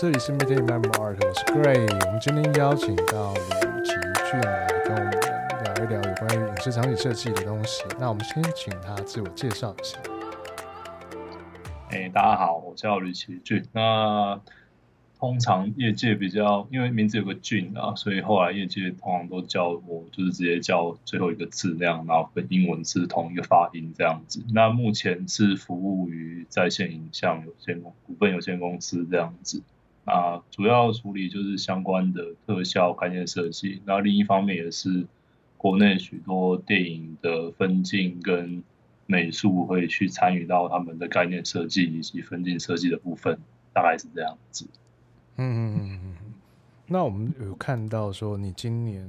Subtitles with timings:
[0.00, 1.80] 这里是 Meeting Member Art，我是 Gray。
[2.06, 3.94] 我们今天邀请到吕奇
[4.30, 5.10] 俊来跟我们
[5.64, 7.82] 聊一聊有关于影视场景设计的东西。
[7.98, 9.98] 那我们先请他自我介绍一下。
[11.90, 13.66] 哎，大家好，我叫吕奇俊。
[13.72, 14.40] 那
[15.18, 24.44] 通常业界比较，因为名字有个俊啊，所以后来业界通常都叫我，就是直接叫最后一个字那样，然后跟英文字同一个发音这样子。
[24.54, 29.60] 那目前是服务于在线影像有限公股份有限公司这样子。
[30.08, 35.06] 啊，主要处理就是相关的特效概念设计，那另一方面也是
[35.58, 38.62] 国内许多电影的分镜跟
[39.04, 43.38] 美术会去参与到他们的概念设计以及分镜设计的部分，
[43.74, 44.66] 大概是这样子。
[45.36, 46.16] 嗯嗯嗯嗯。
[46.86, 49.06] 那我们有看到说你今年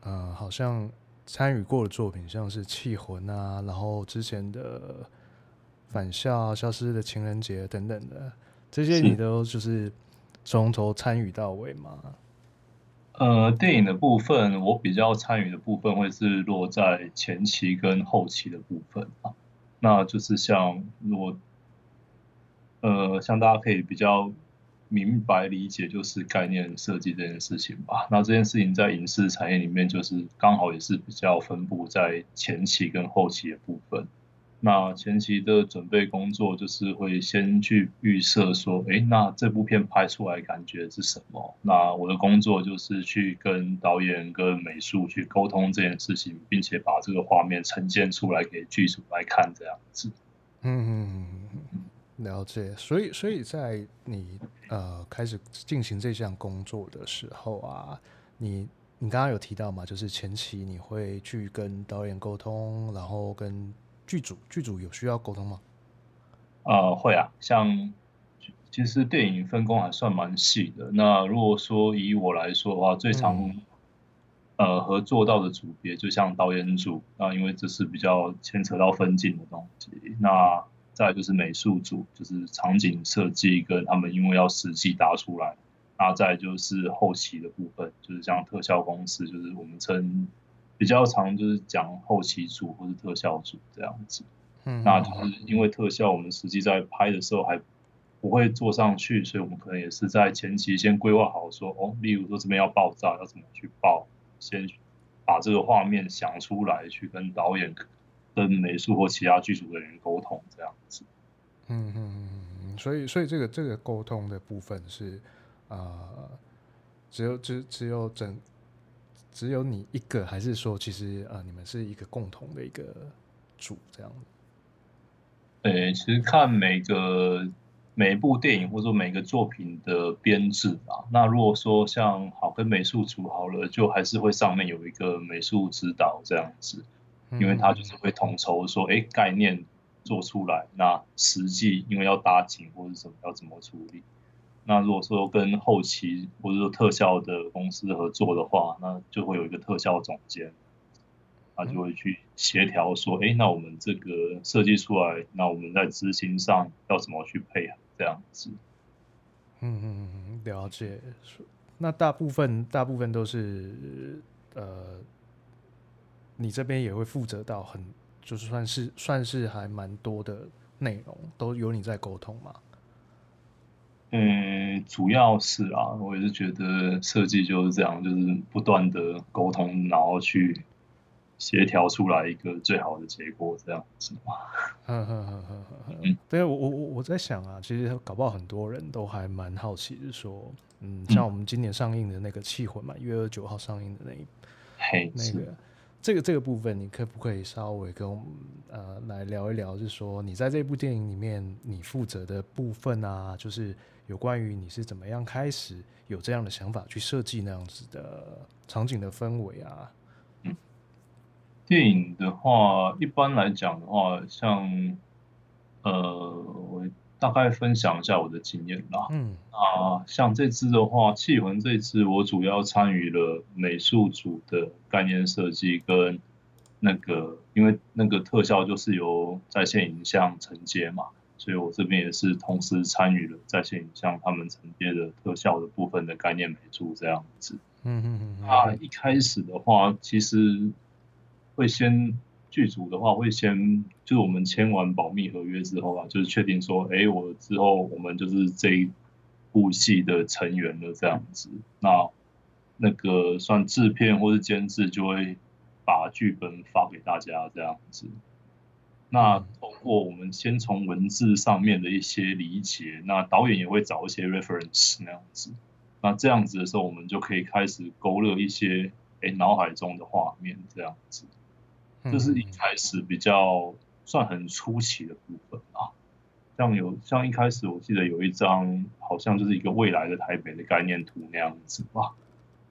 [0.00, 0.90] 呃好像
[1.24, 5.06] 参与过的作品像是《气魂》啊，然后之前的
[5.92, 8.32] 《返校》《消失的情人节》等等的
[8.72, 9.92] 这些，你都就是。
[10.44, 11.98] 从头参与到尾吗？
[13.12, 19.32] 呃，电影的部分，我比较参与的部分会是落在前期跟后期的部分啊。
[19.80, 21.36] 那就是像如果，
[22.80, 24.32] 呃，像大家可以比较
[24.88, 28.08] 明白理解，就是概念设计这件事情吧。
[28.10, 34.08] 那这件事情在影视产业里面，就是刚好也是比较分布在前期跟后期的部分。
[34.64, 41.56] 那前期的准备工作就是会先去预设说，哎，那这部片拍出来感觉是什么？
[41.62, 50.08] 那我的工作就是去跟导演跟美术去沟通这件事情，并且把这个画面呈现出来给剧组来看，这样子。
[50.60, 51.26] 嗯，
[52.18, 52.72] 了解。
[52.76, 54.38] 所以，所以在你
[54.68, 58.00] 呃开始进行这项工作的时候啊，
[58.38, 58.68] 你
[59.00, 63.74] 你刚刚有提到嘛，就是前期你会去跟导演沟通，然后跟
[64.12, 65.58] 剧组剧组有需要沟通吗？
[66.64, 67.94] 呃，会啊，像
[68.70, 70.90] 其实电影分工还算蛮细的。
[70.92, 73.62] 那如果说以我来说的话，最常、嗯、
[74.56, 79.90] 呃合作到的组别，就像导演组，那因为这是比较牵扯到分镜的东西。
[80.20, 85.56] 那再来就是美术组，就是场景设计跟他们因为要实际搭出来。
[85.98, 90.28] 那再来就是后期的部分，就是像特效公司，就是我们称。
[90.82, 94.24] 比较常就是讲后期组或者特效组这样子，
[94.64, 97.60] 嗯，那就是因为特效我们实际在拍的时候还
[98.20, 104.08] 不会做上去，所以我们可能也是在前期先规划好说，哦，例如说这边要爆炸要怎么去爆，
[104.40, 104.68] 先
[105.24, 107.72] 把这个画面想出来，去跟导演、
[108.34, 111.04] 跟美术或其他剧组的人沟通这样子。
[111.68, 112.28] 嗯嗯
[112.64, 115.20] 嗯，所以所以这个这个沟通的部分是
[115.68, 116.28] 呃，
[117.08, 118.36] 只有只只有整。
[119.32, 122.84] 只有你一个，还是说其实呃，你们是一个共同的一个
[123.58, 124.12] 组这样？
[125.62, 127.48] 呃，其实看每个
[127.94, 136.84] 每一部电影或者说每个作品的编制啊，那如果说像好跟美术组好了，就还是会上面有一个美术指导这样子，
[137.32, 139.64] 因为他就是会统筹说，哎，概念
[140.04, 144.02] 做出来，那实际因为要搭景或者什么要怎么处理。
[144.64, 150.52] 那如果说跟后期或者说特效的公司合作的话，那就会有一个特效总监，
[151.56, 154.10] 他就会去协调说，哎，那我们这个
[154.44, 158.50] 设计出来，那我们在执行上要怎么去配合这样子。
[159.60, 161.00] 嗯嗯嗯，了解。
[161.78, 164.22] 那大部分大部分都是
[164.54, 165.00] 呃，
[166.36, 167.84] 你这边也会负责到很，
[168.22, 170.46] 就是算是算是还蛮多的
[170.78, 172.54] 内容，都由你在沟通嘛。
[174.14, 178.16] 嗯，主要是啊，我也是觉得设计就是这样，就是
[178.50, 180.62] 不断的沟通，然后去
[181.38, 184.34] 协调出来一个最好的结果，这样子嘛。
[184.86, 185.64] 嗯嗯嗯嗯
[186.02, 194.26] 嗯，对，我我我在想啊，其实搞不好很多人都还蛮好奇是，说，嗯，像我们今年上映的那个《气魂》嘛，一月二十九号上映的那一
[194.78, 195.54] 嘿那个。
[196.02, 198.24] 这个这个部分，你可不可以稍微跟我们
[198.70, 199.76] 呃来聊一聊？
[199.76, 203.72] 就是说，你在这部电影里面，你负责的部分啊，就是
[204.12, 209.90] 有关于你是怎么样开始有这样的想法去设计那样子的场景的氛围啊？
[210.42, 210.54] 嗯，
[211.66, 214.96] 电影的话，一般来讲的话，像
[215.82, 215.92] 呃
[216.70, 216.86] 我。
[217.22, 219.06] 大概分享一下我的经验啦。
[219.10, 226.18] 嗯啊，像这次的话，《气魂》这次我主要参与了美术组的概念设计跟
[226.80, 231.04] 那个，因为那个特效就是由在线影像承接嘛，
[231.42, 237.58] 所以我这边也是同时参与了在线影像他们承接的特效的部分的概念美术这样子。
[237.82, 238.48] 嗯嗯嗯。
[238.48, 240.70] 啊，一开始的话，其实
[241.56, 242.16] 会先。
[242.52, 248.90] 剧组的话会先，就是我们签完保密合约之后啊，就是确定说，哎，我之后我们就是这一
[249.52, 251.48] 部戏的成员了这样子。
[251.80, 252.10] 那
[252.76, 255.38] 那个算制片或是监制就会
[255.86, 258.04] 把剧本发给大家这样子。
[259.14, 265.52] 那通过我们先从文字上面的一些理解，那导演也会找一些 reference 那样子。
[266.00, 271.26] 那这样子的时候，我们就可以开始勾勒一些诶脑海中的画面这样子。
[272.04, 273.74] 这是一开始比较
[274.06, 275.92] 算很初期的部分啊。
[276.56, 282.14] 像有像一开始我记得有一张好像就是一个未来的台北的概念图那样子吧。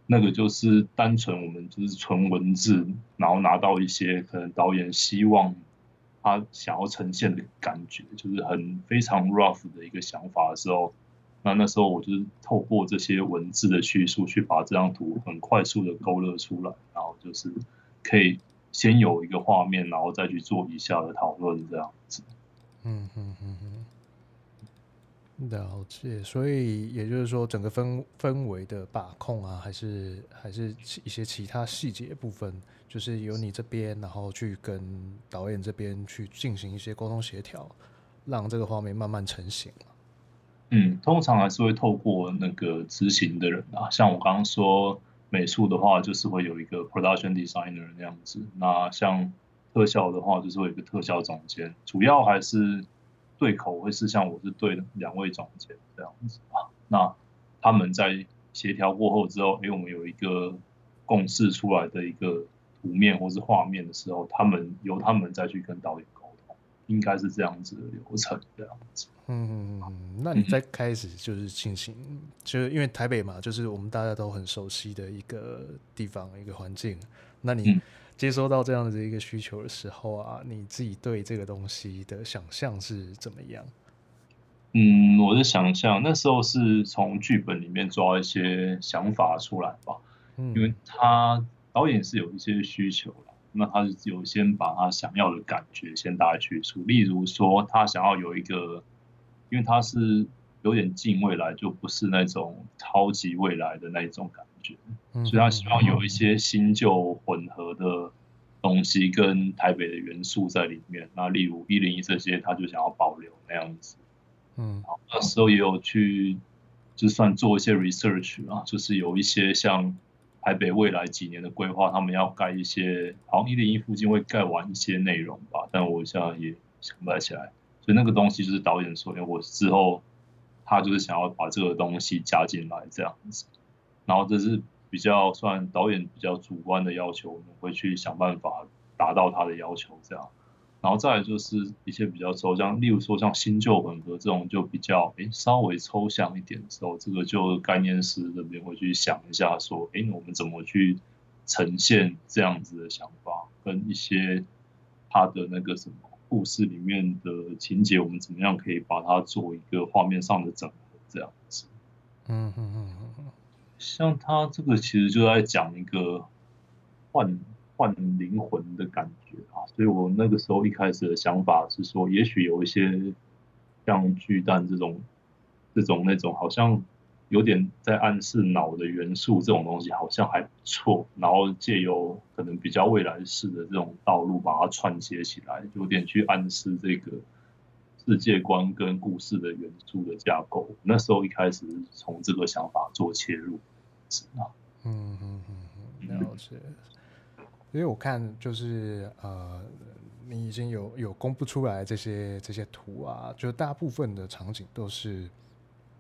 [0.08, 2.88] 那个就是单纯我们就是纯文字，
[3.18, 5.54] 然后拿到一些可能导演希望。
[6.24, 10.94] 他想要呈现的感觉，就是很非常 rough 的一个想法的时候，
[11.44, 17.52] 那那时候我就是透过这些文字的叙述，去把这张图很快速的勾勒出来，然后就是
[18.04, 18.40] 可以
[18.72, 22.24] 先有一个画面，然后再去做以下的讨论，这样子。
[22.84, 23.81] 嗯嗯嗯嗯。
[25.50, 34.80] 了解，所以也就是说，整个氛氛围的把控啊，还是还是一些其他细节部分，就是由你这边，然后去跟
[35.32, 37.68] 导演这边去进行一些沟通协调，
[38.26, 39.72] 让这个画面慢慢成型。
[40.70, 45.02] 嗯，通常还是会透过那个执行的人啊，像我刚刚说
[45.32, 49.34] 美术的话，就是会有一个 production designer 那样子，那像
[49.74, 52.86] 特效的话，就是会有一个特效总监，主要还是。
[53.42, 57.12] 对口会是像我是对两位总监这样子啊，那
[57.60, 58.24] 他们在
[58.54, 60.56] 协调过后之后，哎，我们有一个
[61.08, 62.46] 共识出来的一个
[62.84, 66.56] 图面或是画面的时候，他们由他们再去跟导演沟通，
[66.86, 69.08] 应该是这样子的流程这样子。
[69.26, 69.82] 嗯
[70.20, 71.96] 那你在开始就是进行，
[72.44, 75.66] 就是因为台北嘛，就是我们大家都很熟悉的一个
[75.96, 76.96] 地方一个环境，
[77.42, 77.72] 那你。
[77.72, 77.82] 嗯
[78.22, 83.66] 接收到这样的一个需求的时候啊，你自己对这个东西的想象是怎么样？
[84.74, 89.96] 嗯，我的想象那时候是从剧本里面抓一些想法出来吧，
[90.38, 98.84] 嗯，因为他导演是有一些需求了，那他是有先把他想要的感觉先大概叙述，例如说他想要有一个，
[99.50, 100.28] 因为他是
[100.62, 104.75] 有点近未来，就不是那种超级未来的那一种感觉。
[105.13, 108.12] 所以他希望有一些新旧混合的
[108.62, 111.10] 东西跟台北的元素在里面。
[111.16, 113.98] 那例如一零一这些，他就想要保留那样子。
[114.56, 116.38] 嗯，好，那时候也有去，
[116.96, 119.98] 就算做一些 research 啊，就是有一些像
[120.42, 127.52] 台北未来几年的规划，他们要盖一些，好像一零一附近会盖完一些内容吧，但我现在也想不起来。
[127.81, 130.04] 所以那个东西就是导演说，因为我之后
[130.66, 133.46] 他就是想要把这个东西加进来这样子。
[134.12, 138.68] 然后这是比较算导演比较主观的要求，我们会去想办法
[138.98, 140.28] 达到他的要求这样。
[140.81, 150.98] 然后再来就是一些比较抽象，例如说像新旧混合这种就比较诶稍微抽象一点的时候，这个就概念师这边会去想一下说，诶我们怎么去
[151.46, 154.44] 呈现这样子的想法，跟一些
[155.10, 155.96] 他的那个什么
[156.28, 160.75] 故事里面的情节，我们怎么样可以把它做一个画面上的整合
[161.08, 161.66] 这样子。
[162.28, 163.25] 嗯嗯嗯嗯。
[163.81, 166.24] 像他这个其实就在讲一个
[167.12, 167.39] 换
[167.75, 173.13] 换灵魂的感觉啊，所以我那个时候一开始的想法是说，也许有一些
[173.86, 175.01] 像巨蛋这种
[175.74, 176.84] 这种那种好像
[177.29, 187.13] 有点在暗示脑的元素这种东西好像还不错，然后借由可能比较未来式的这种道路把它串接起来，有点去暗示这个
[188.06, 190.70] 世界观跟故事的元素的架构。
[190.84, 193.60] 那时候一开始从这个想法做切入。
[194.84, 195.41] 嗯嗯
[196.01, 196.56] 嗯，了解。
[197.72, 199.63] 因为我看就是呃，
[200.27, 205.30] 你已经有有公布出来这些这些图啊，就大部分的场景都是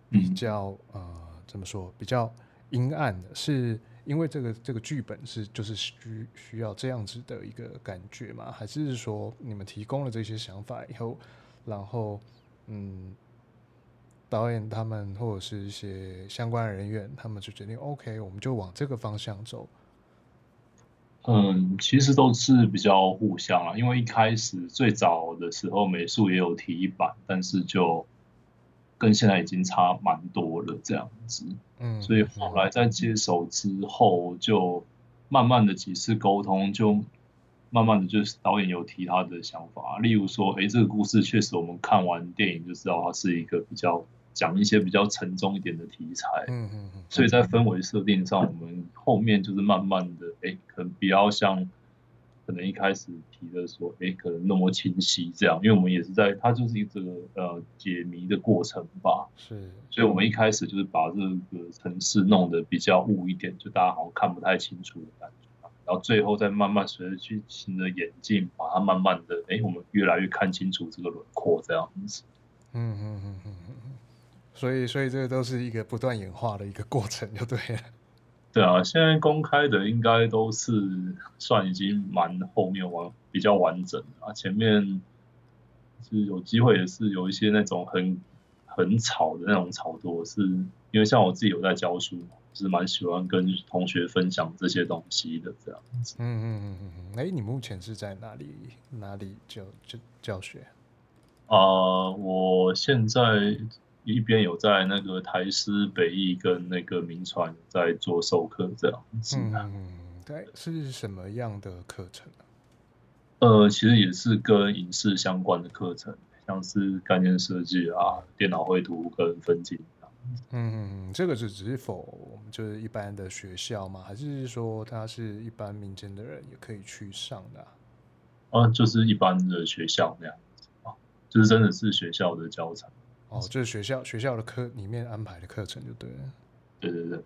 [0.09, 2.33] 比较、嗯、呃怎么说比较
[2.71, 8.51] 阴暗的，是因为这个这个剧本是就是需需要这样子的一个感觉嘛？
[8.51, 11.17] 还是说你们提供了这些想法以后，
[11.65, 12.19] 然后
[12.67, 13.15] 嗯？
[14.31, 19.67] 导演他们或者是一些相关人员，他们就决定 OK，我们就往这个方向走。
[21.23, 28.05] 嗯，其实都是比较互相啊，因为一开始最早的时候美术也有提一版，但是就
[28.97, 31.45] 跟现在已经差蛮多了这样子。
[31.79, 34.85] 嗯，所以后来在接手之后，就
[35.27, 37.03] 慢慢的几次沟通，就
[37.69, 44.05] 慢慢的就是导演有提他的想法，例如说，哎，这个故事确实我们看完电影就知道它是一个比较。
[44.33, 51.69] 讲一些比较沉重一点的题材，嗯嗯嗯，所以在氛围设定上，我们后面就是慢慢的，哎，可能比较像
[52.45, 57.01] 可能一开始提的说，哎，可能那么清晰这样，因为我们也是在，它就是一个
[57.35, 59.27] 呃解谜的过程吧。
[59.37, 65.47] 是，所以我们一开始就是把这个城市弄得比较雾一点，就大家好像看不太清楚的感觉。
[65.83, 72.23] 然后最后再慢慢随着剧情的演进，把它慢慢的，哎，我们越来越看清楚这个轮廓这样子。
[72.73, 73.91] 嗯嗯嗯嗯嗯。
[74.61, 77.81] 所以，所以这个都是一个不断演化的一个过程，就对了。
[78.53, 80.71] 对啊，现在公开的应该都是
[81.39, 85.01] 算已经蛮后面完比较完整啊，前面
[86.07, 88.21] 是有机会也是有一些那种很
[88.67, 90.43] 很吵的那种炒作，是
[90.91, 96.17] 因为像我自己有在教书嘛，是蛮喜欢跟同学分享这些东西的这样子。
[96.19, 97.19] 嗯嗯嗯嗯嗯。
[97.19, 98.47] 哎，你目前是在哪里
[98.91, 100.59] 哪里教教教学？
[101.47, 103.57] 啊、呃，我现在。
[104.03, 109.37] 一边有在那个台师北艺跟那个铭传在做授课这样子。
[109.37, 109.87] 嗯，
[110.25, 112.41] 对，是什么样的课程啊？
[113.39, 116.15] 呃，其实也是跟影视相关的课程，
[116.45, 119.79] 像是概念设计啊、电脑绘图跟分镜。
[120.51, 124.03] 嗯，这个是只是否就是一般的学校吗？
[124.07, 127.67] 还是说他是一般民间的人也可以去上的啊？
[128.51, 130.93] 啊，就是一般的学校那样子啊，
[131.27, 132.87] 就是真的是学校的教材。
[133.31, 136.17] 哦，就是学校学校的课里面安排的课程就对了。
[136.81, 137.17] 对对对。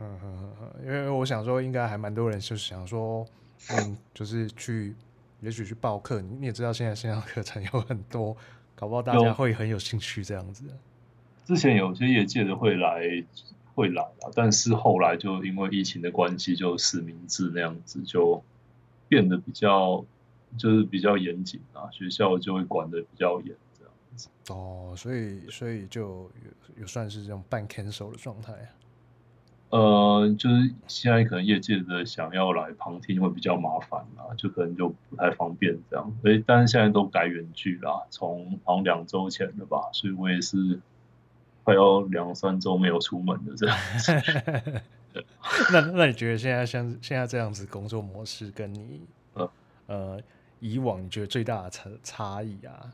[0.00, 3.26] 嗯嗯嗯，因为我想说，应该还蛮多人就是想说，
[3.70, 4.94] 嗯，就是去，
[5.40, 6.20] 也许去报课。
[6.20, 8.36] 你你也知道，现在线上课程有很多，
[8.74, 10.66] 搞不好大家会很有兴趣这样子。
[11.46, 13.24] 之前有些业界的会来
[13.74, 18.42] 会来啊，但是后来就因为疫情的关系，就实名制那样子就
[19.08, 20.04] 变得比较
[20.58, 23.56] 就是比较严谨啊，学校就会管的比较严。
[24.48, 26.30] 哦，所以所以就有
[26.80, 28.68] 有算是这种半 cancel 的状态啊。
[29.70, 36.16] 呃，就是现在可能业界的想要来旁听会比较麻烦啦，就可能就不太方便这样。
[36.22, 40.80] 所以但是现在都改远距啦，从好像两周前了吧，所以我也是
[41.64, 43.76] 快要两三周没有出门的这样。
[45.72, 49.00] 那那你觉得现在像现在这样子工作模式，跟你
[49.32, 49.50] 呃
[49.86, 50.20] 呃
[50.60, 52.92] 以往你觉得最大的差差异啊？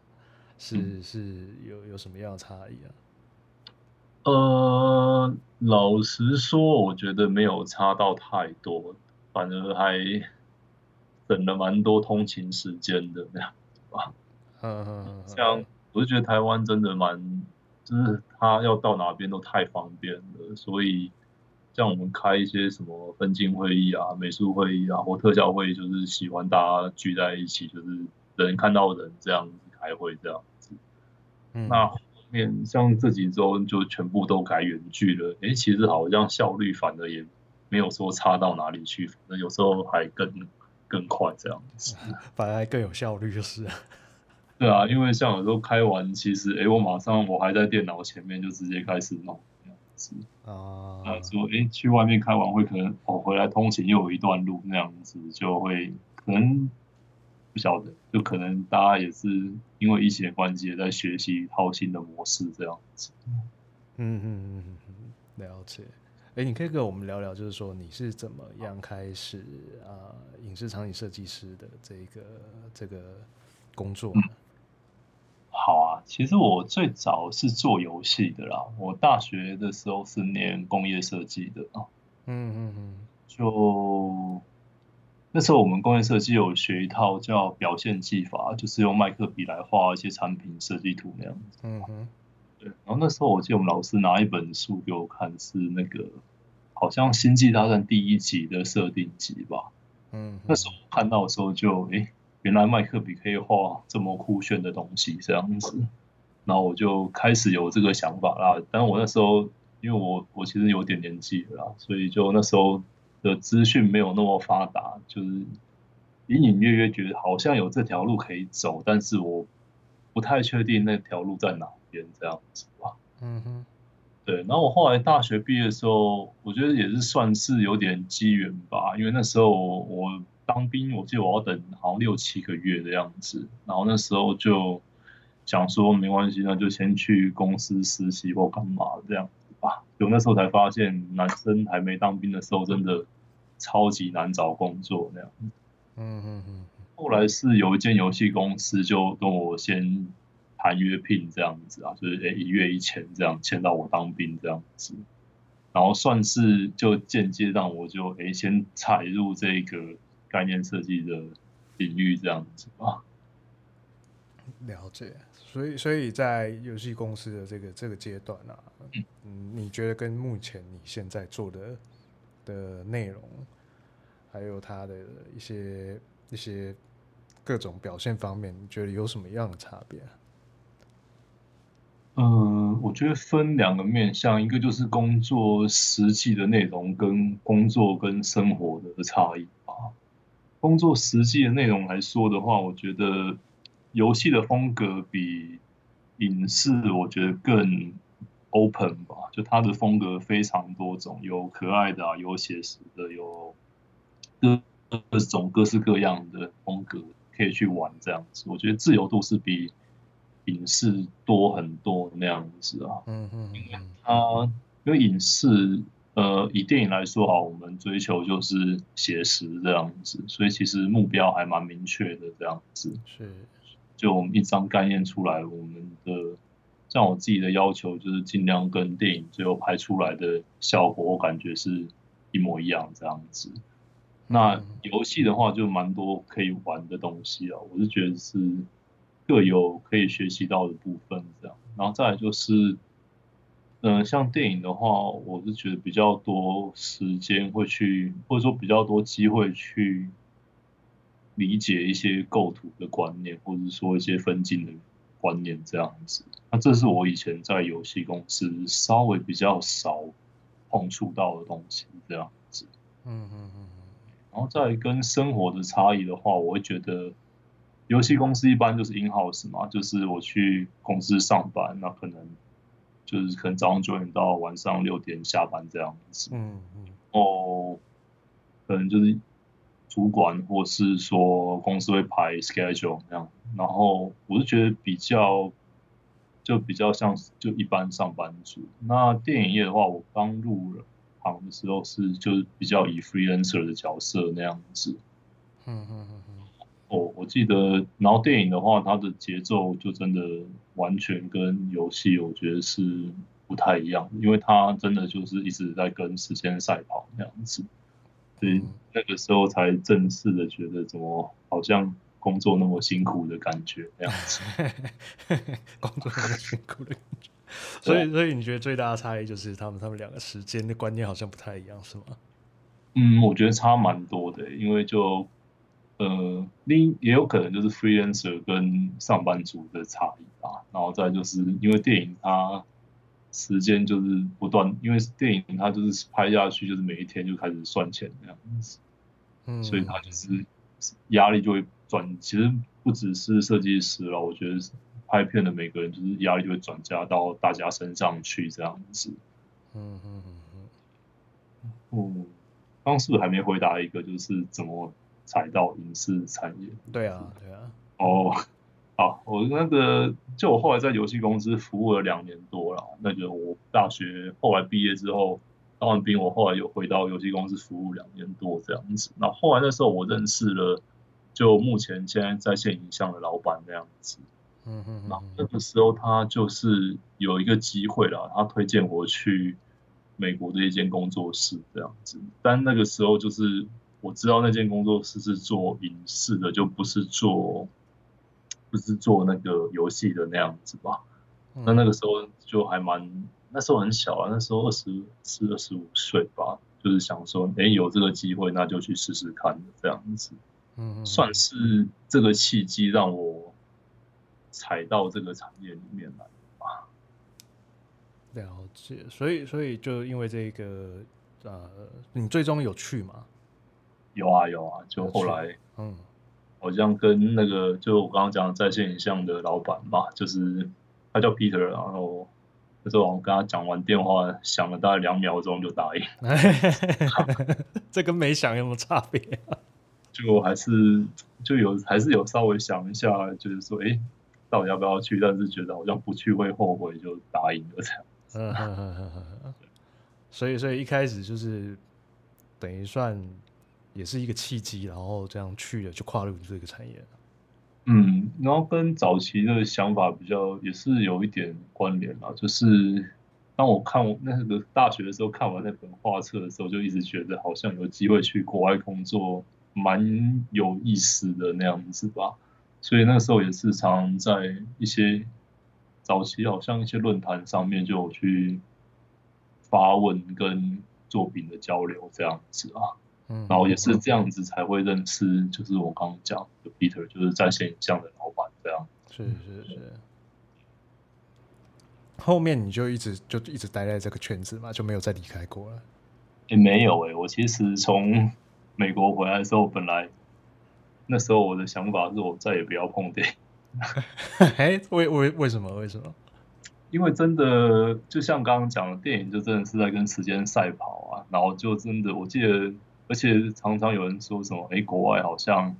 [0.60, 2.92] 是是有有什么样的差异啊？
[4.24, 8.94] 呃，老实说，我觉得没有差到太多，
[9.32, 9.96] 反而还
[11.26, 14.12] 省了蛮多通勤时间的那样子吧。
[14.60, 17.42] 嗯嗯，像我就觉得台湾真的蛮，
[17.82, 21.10] 就是他要到哪边都太方便了，所以
[21.72, 28.04] 像我们开一些什么分镜会议啊、美术会议啊或特效会议，就是喜欢大家聚在一起，就是
[28.36, 30.42] 人看到人这样子开会这样。
[31.52, 31.98] 嗯、那后
[32.30, 37.24] 面像这几周就全部都改远距了，哎、欸，其实好像效率反而也
[37.68, 40.32] 没有说差到哪里去，那有时候还更
[40.86, 41.96] 更快这样子，
[42.36, 43.66] 反而还更有效率就是。
[44.58, 50.14] 对啊，因为像有时候开完，其实哎、欸，我马上我还在电脑前面就直接开始弄这样子
[50.44, 56.70] 啊，那，说哎、欸、去外面开完会可能我回来通勤又有一段路那样子，就会可能。
[57.60, 59.28] 不晓得，就可能大家也是
[59.78, 63.10] 因为疫情的关系，也在学习一套新的模式这样子。
[63.26, 63.42] 嗯
[63.98, 65.82] 嗯嗯嗯，了解。
[66.30, 69.44] 哎、欸，你可以跟我们聊聊，就是说你是怎么样开始
[69.84, 72.22] 啊、呃，影视场景设计师的这个
[72.72, 72.98] 这个
[73.74, 74.22] 工作呢？
[75.50, 78.64] 好啊，其实我最早是做游戏的啦。
[78.78, 81.84] 我大学的时候是念工业设计的啊。
[82.24, 82.94] 嗯嗯嗯，
[83.28, 84.40] 就。
[85.32, 91.58] 那时候我们工业设计有学一套叫表现技法，就是用麦克笔来画一些产品设计图那样子。
[91.62, 92.08] 嗯哼，
[92.58, 92.68] 对。
[92.84, 96.06] 然后那时候我记得我们老师拿一本书给我看，是那个
[96.72, 99.70] 好像《星际大战》第一集的设定集吧。
[100.10, 102.08] 嗯，那时候看到的时候就，诶，
[102.42, 105.86] 原来麦克笔可以画这么酷炫的东西这样子。
[106.44, 108.60] 然后我就开始有这个想法啦。
[108.72, 109.48] 但我那时候
[109.80, 112.82] 因为我我其实有点年纪了啦，所以就那时候。
[113.22, 115.28] 的资讯没有那么发达，就是
[116.26, 119.46] 隐隐约约觉得好像有这条路可以走，但是我
[120.12, 122.96] 不太确定那条路在哪边这样子吧。
[123.20, 123.66] 嗯哼，
[124.24, 124.36] 对。
[124.38, 134.80] 然后我后来大学毕业的时候，我觉得也是算是有点机缘吧，因为那时候我当兵，我记得我要等好像六七个月的样子，然后那时候就
[135.46, 139.28] 想说没关系，那就先去公司实习或干嘛这样。
[140.00, 143.04] 啊，就那时候才发现，男生还没当兵的时候，真的
[143.58, 145.30] 超级难找工作那样。
[145.96, 146.64] 嗯嗯嗯。
[146.96, 150.08] 后来是有一间游戏公司就跟我先
[150.58, 154.94] 谈约聘这样子啊，就是诶一月一签这样签到我当兵这样子，
[155.72, 159.94] 然后算是就间接让我就诶先踩入这个
[160.28, 161.22] 概念设计的
[161.76, 163.02] 领域这样子吧。
[164.66, 165.14] 了解，
[165.52, 168.56] 所以所以在游戏公司的这个这个阶段啊，
[169.24, 171.76] 嗯，你觉得跟目前你现在做的
[172.44, 173.20] 的内容，
[174.30, 174.94] 还有它的
[175.34, 176.72] 一些一些
[177.42, 179.98] 各种表现方面，你觉得有什么样的差别？
[182.14, 189.90] 嗯，我觉得分两个面向，一个就是工作实际的内容跟工作跟生活的差异啊。
[190.60, 193.36] 工作实际的内容来说的话，我觉得。
[193.92, 195.58] 游戏的风格比
[196.18, 197.92] 影视我觉得更
[198.50, 203.54] open 吧，就它的风格非常多种，有可爱的啊，有写实的，有
[204.40, 204.60] 各
[205.10, 207.00] 各种各式各样的风格
[207.36, 208.44] 可以去玩这样子。
[208.48, 209.72] 我觉得自由度是比
[210.46, 213.02] 影视多很多那样子啊。
[213.06, 214.50] 嗯嗯，因为它
[214.84, 215.80] 因为影视
[216.14, 222.98] 呃以电影来说啊，我们追求就是写实这样子，所以其实目标还蛮明确的这样子。
[223.06, 223.32] 是。
[224.00, 226.38] 就我们一张概念出来，我们的
[226.88, 231.86] 像我自己的要求就是尽量跟电影最后拍出来的效果，我感觉是
[232.32, 233.52] 一模一样这样子。
[234.26, 238.38] 那游戏的话就蛮多可以玩的东西啊，我是觉得是
[239.28, 241.54] 各有可以学习到的部分这样。
[241.76, 242.78] 然后再来就是，
[243.82, 250.08] 嗯、呃，像电影的话，我是觉得比较多时间会去，或者说比较多机会去。
[251.36, 254.72] 理解一些构图的观念，或者说一些分镜的
[255.20, 256.24] 观念，这样子。
[256.50, 260.04] 那这是我以前在游戏公司稍微比较少
[260.68, 262.66] 碰触到的东西，这样子。
[263.04, 263.66] 嗯嗯嗯。
[264.32, 267.12] 然后再跟生活的差异的话，我会觉得
[267.86, 272.28] 游戏公司一般就是 in house 嘛，就是我去公司上班，那可能
[273.06, 276.30] 就是可能早上九点到晚上六点下班这样子。
[276.32, 276.86] 嗯嗯。
[277.12, 277.78] 哦，
[278.66, 279.16] 可能就是。
[279.90, 285.52] 主管或是说公司会排 schedule 那样，然后我是觉得比较
[286.42, 288.62] 就比较像就一般上班族。
[288.78, 290.76] 那电影业的话，我刚入
[291.18, 294.96] 行的时候是就是比较以 freelancer 的角色那样子。
[295.66, 296.34] 嗯嗯嗯嗯。
[296.88, 300.22] 哦，我记得，然后电影的话，它的节奏就真的
[300.74, 303.10] 完全跟游戏我觉得是
[303.46, 307.64] 不太一样，因为它真的就是一直在跟时间赛跑那样子。
[308.40, 314.40] 所以那个时候才正式的觉得，怎么好像工作那么辛苦的感觉那样子。
[315.78, 317.30] 工作那么辛苦的感觉。
[317.82, 322.04] 所以，所以你觉得最大的差异就是他们他们两个时间的观念好像不太一样，是吗？
[322.94, 325.26] 嗯，我觉得差蛮多的，因为就
[325.98, 330.64] 呃，另也有可能就是 freelancer 跟上班族的差异吧。
[330.72, 332.64] 然后再就是因为电影它。
[333.32, 338.78] 时间就是不断，因为电影它就是拍下去，就是每一天就开始算钱这样子，
[339.46, 340.44] 嗯，所以它就是
[341.08, 342.16] 压力就会转。
[342.20, 344.58] 其实不只是设计师了，我觉得
[345.06, 349.12] 拍片的每个人就是压力就会转嫁到大家身上去这样子。
[349.74, 351.70] 嗯嗯嗯嗯。
[351.90, 352.26] 嗯，
[352.82, 354.92] 刚是不是还没回答一个，就是怎么
[355.24, 356.68] 踩到影视产业？
[356.90, 357.70] 对啊，对啊。
[357.98, 358.34] 哦。
[359.00, 362.84] 好，我那个就我后来在游戏公司服务了两年多了。
[362.98, 365.40] 那个我大学后来毕业之后
[365.78, 369.10] 当完兵，我后来又回到游戏公司服务两年多这样子。
[369.16, 370.82] 那后来那时候我认识了，
[371.32, 374.18] 就目前现在在线影像的老板那样子。
[374.66, 375.02] 嗯嗯。
[375.08, 379.56] 那那个时候他就是有一个机会了，他推荐我去
[380.16, 382.20] 美国的一间工作室这样子。
[382.42, 383.66] 但那个时候就是
[384.02, 387.66] 我知道那间工作室是做影视的，就不是做。
[388.70, 391.00] 不是做那个游戏的那样子吧？
[391.52, 400.30] 那那个时候就还蛮，那时候很小啊，那时候二十四、二十五岁吧，就是想说，哎，有这个机会，那就去试试看这样子。
[400.76, 403.52] 嗯，算是这个契机让我
[404.52, 406.24] 踩到这个产业里面来
[406.56, 406.88] 吧。
[408.34, 411.02] 了解，所以，所以就因为这个，
[411.42, 411.68] 呃，
[412.12, 413.26] 你最终有去吗？
[414.14, 415.94] 有啊，有啊，就后来，嗯。
[416.60, 420.68] 好像跟那个就我刚刚讲的在线影像的老板吧，就是
[421.10, 422.28] 他叫 Peter，然后
[422.82, 426.02] 那时候我跟他讲完电话，想了大概两秒钟就答应。
[427.90, 429.56] 这跟没想有什么差别啊？
[430.12, 431.02] 就还是
[431.42, 433.98] 就有还是有稍微想一下，就是说，哎，
[434.50, 435.18] 到底要不要去？
[435.18, 438.38] 但是觉得好像不去会后悔，就答应了这样子。
[440.30, 441.74] 所以，所以一开始就是
[442.58, 443.18] 等于算。
[444.00, 447.04] 也是一个契机，然后这样去了，就跨入这个产业。
[447.84, 452.32] 嗯，然后跟早期的想法比较，也是有一点关联啊。
[452.34, 453.12] 就是
[453.56, 462.32] 当我看我那个大学的时候，看完那本画册的时候，就一直觉得好像有机会去国外工作，蛮有意思的那样子吧。
[462.80, 465.26] 所以那个时候也是常在一些
[466.02, 468.58] 早期，好像一些论坛上面就有去
[469.60, 472.96] 发问跟作品的交流这样子啊。
[473.30, 478.86] 嗯，然后也是这样子才会认识，就是我刚刚讲的 Peter，就是在线影像的老板这样。
[479.10, 479.78] 是是是。
[482.18, 485.78] 后面你就一直就一直待在这个圈子嘛，就没有再离开过了。
[486.48, 488.30] 也没有哎、欸，我其实从
[488.76, 490.08] 美国回来的时候，本来。
[491.12, 493.34] 那时候我的想法是我再也不要碰电影。
[494.56, 495.74] 哎，为为为什么？
[495.74, 496.14] 为什么？
[496.92, 501.26] 因为真的就像刚刚讲的，电影就真的是在跟时间赛跑啊。
[501.28, 502.72] 然后就真的，我记得，
[503.10, 505.76] 而且常常有人说什么，哎，国外好像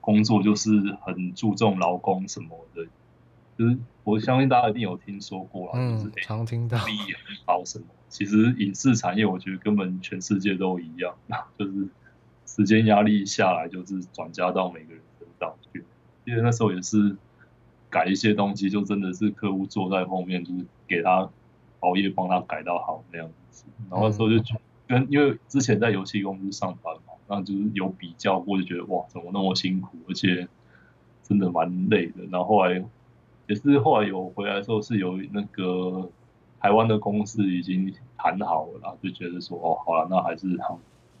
[0.00, 0.70] 工作就是
[1.00, 2.86] 很注重劳工什么的。
[3.58, 7.86] 就是我相信大家一定有听说过啦，嗯、就是常听到利益很高什么。
[8.08, 11.14] 其实影视产业，我觉得根本全世界都一样，
[11.58, 11.88] 就是。
[12.46, 15.84] 时间压力下来，就是转嫁到每个人身上去。
[16.24, 17.16] 因为那时候也是
[17.88, 21.30] 改一些东西，就真的是客户坐在后面，就是给他
[21.78, 23.64] 熬夜帮他改到好那样子。
[23.88, 24.36] 然后那时候就
[24.90, 30.48] 跟因为之前在游戏公司上班嘛，那就是有比较过，就觉得哇，怎么那么辛苦，而且
[31.22, 32.24] 真的蛮累的。
[32.30, 32.84] 然后后来
[33.46, 36.10] 也是后来有回来的时候，是有那个
[36.58, 40.58] 台湾的公司已经谈好了啦，就觉得说哦，好了，那还是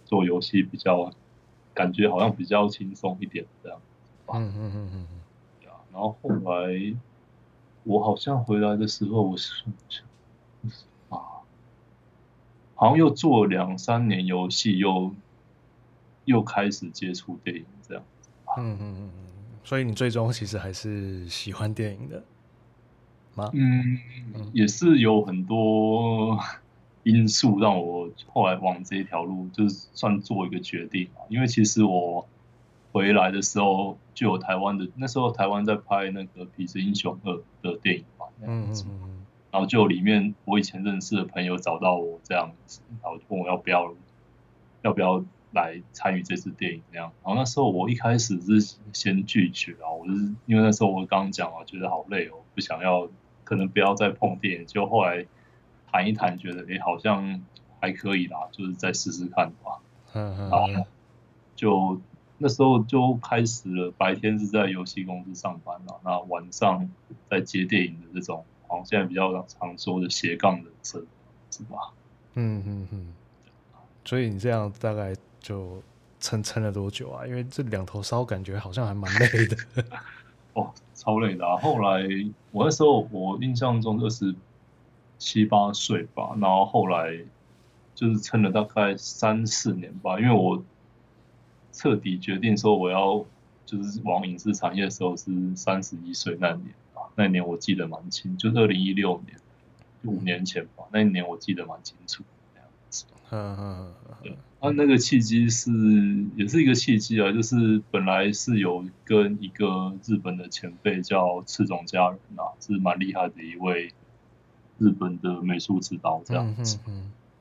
[0.04, 1.12] 做游戏比较。
[1.72, 3.80] 感觉好像比较轻松一点这样，
[4.34, 5.06] 嗯嗯嗯嗯，
[5.92, 6.94] 然后后来
[7.84, 9.70] 我好像回来的时候，我是啊，
[12.80, 15.14] 好像又做了两三年游戏，又
[16.24, 18.02] 又开始接触电影这样。
[18.56, 19.10] 嗯嗯嗯，
[19.62, 22.24] 所以你最终其实还是喜欢电影的
[23.34, 23.50] 吗？
[23.52, 23.98] 嗯，
[24.54, 26.38] 也是有很多。
[27.02, 31.22] 因素让我后来往这一条路，就是算做一个决定嘛。
[31.30, 32.28] 因为其实我
[32.92, 43.94] 回来的时候就有台湾的，那时候台湾在拍那个《痞子英雄二》的电影嘛，嗯嗯，然后就里面我以前认识的朋友找到我这样子，然后就问我要不要
[44.82, 47.12] 要不要来参与这次电影那样。
[47.24, 50.12] 然后那时候我一开始是先拒绝啊，我是
[50.46, 53.08] 因为那时候我刚刚讲啊，觉得好累哦，不想要，
[53.44, 54.66] 可能不要再碰电影。
[54.66, 55.26] 就后来。
[55.92, 57.42] 谈一谈，觉得哎、欸，好像
[57.80, 59.80] 还可以啦，就是再试试看吧。
[60.12, 60.48] 嗯嗯。
[60.48, 60.86] 然后
[61.56, 62.00] 就
[62.38, 66.88] 那时候就开始了，白天是在游戏公司上班了，那晚上
[67.28, 71.04] 在接电影的这种，好像现在比较常说的斜杠人生，
[71.50, 71.92] 是吧？
[72.34, 73.12] 嗯嗯嗯。
[74.04, 75.82] 所以你这样大概就
[76.20, 77.26] 撑撑了多久啊？
[77.26, 79.56] 因为这两头烧，感觉好像还蛮累的。
[80.54, 81.56] 哦，超累的啊！
[81.56, 82.08] 后来
[82.52, 84.34] 我那时候我印象中就是。
[85.22, 87.14] 七八岁吧，然后后来
[87.94, 90.64] 就是撑了大概三四年吧，因为我
[91.74, 93.22] 彻底决定说我要
[93.66, 96.89] 就是往影视产业的时候是三十一岁那年啊，
[97.20, 99.38] 那年我记得蛮清，就是二零一六年，
[100.04, 103.04] 五年前吧，那一年我记得蛮清楚那样子。
[103.30, 104.36] 嗯嗯嗯。
[104.62, 105.70] 那那个契机是
[106.36, 113.92] 也是一个契机啊，就是本来是有跟一个日本的前辈叫赤冢佳人啊，是蛮厉害的一位。
[114.82, 116.78] 日本的美术指导这样子，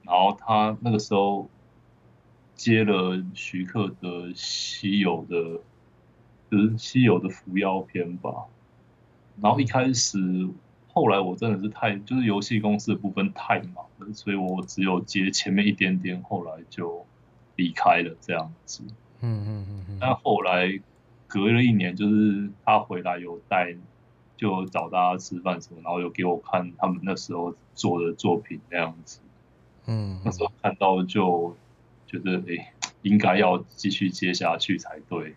[0.04, 1.50] 然后他那个时候
[2.54, 5.62] 接了徐克的稀有的，
[6.52, 8.44] 就是稀有的伏妖篇吧。
[9.42, 10.20] 然后一开始，
[10.94, 17.06] 后来我真的是太就是游戏公司的部分太忙了，所以我只有接前面一点点，后来就
[17.56, 18.84] 离开了这样子。
[19.22, 19.98] 嗯嗯嗯嗯。
[20.00, 20.80] 但后来
[21.28, 23.76] 隔了一年，就是他回来有带。
[24.40, 29.20] 就找大家吃饭什么，然后有给我看他们那时候做的作品那样子，
[29.86, 31.54] 嗯，那时候看到就
[32.08, 35.36] 觉得哎、欸，应该要继续接下去才对。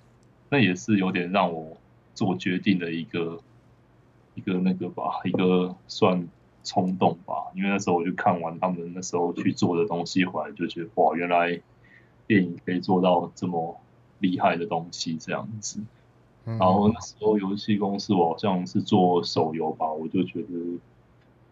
[0.50, 1.76] 那也是有点让我
[2.14, 3.42] 做决定的一个
[4.34, 6.28] 一个那个吧， 一个算
[6.64, 7.34] 冲动吧。
[7.54, 11.60] 因为那时候我就看完他们那时候去做的东西回来，就觉得哇，原来
[12.26, 13.80] 电影可以做到这么
[14.20, 15.80] 厉害的东西这样子。
[16.44, 20.78] 然后那时候游戏公司我好像是做手游吧，我就觉得，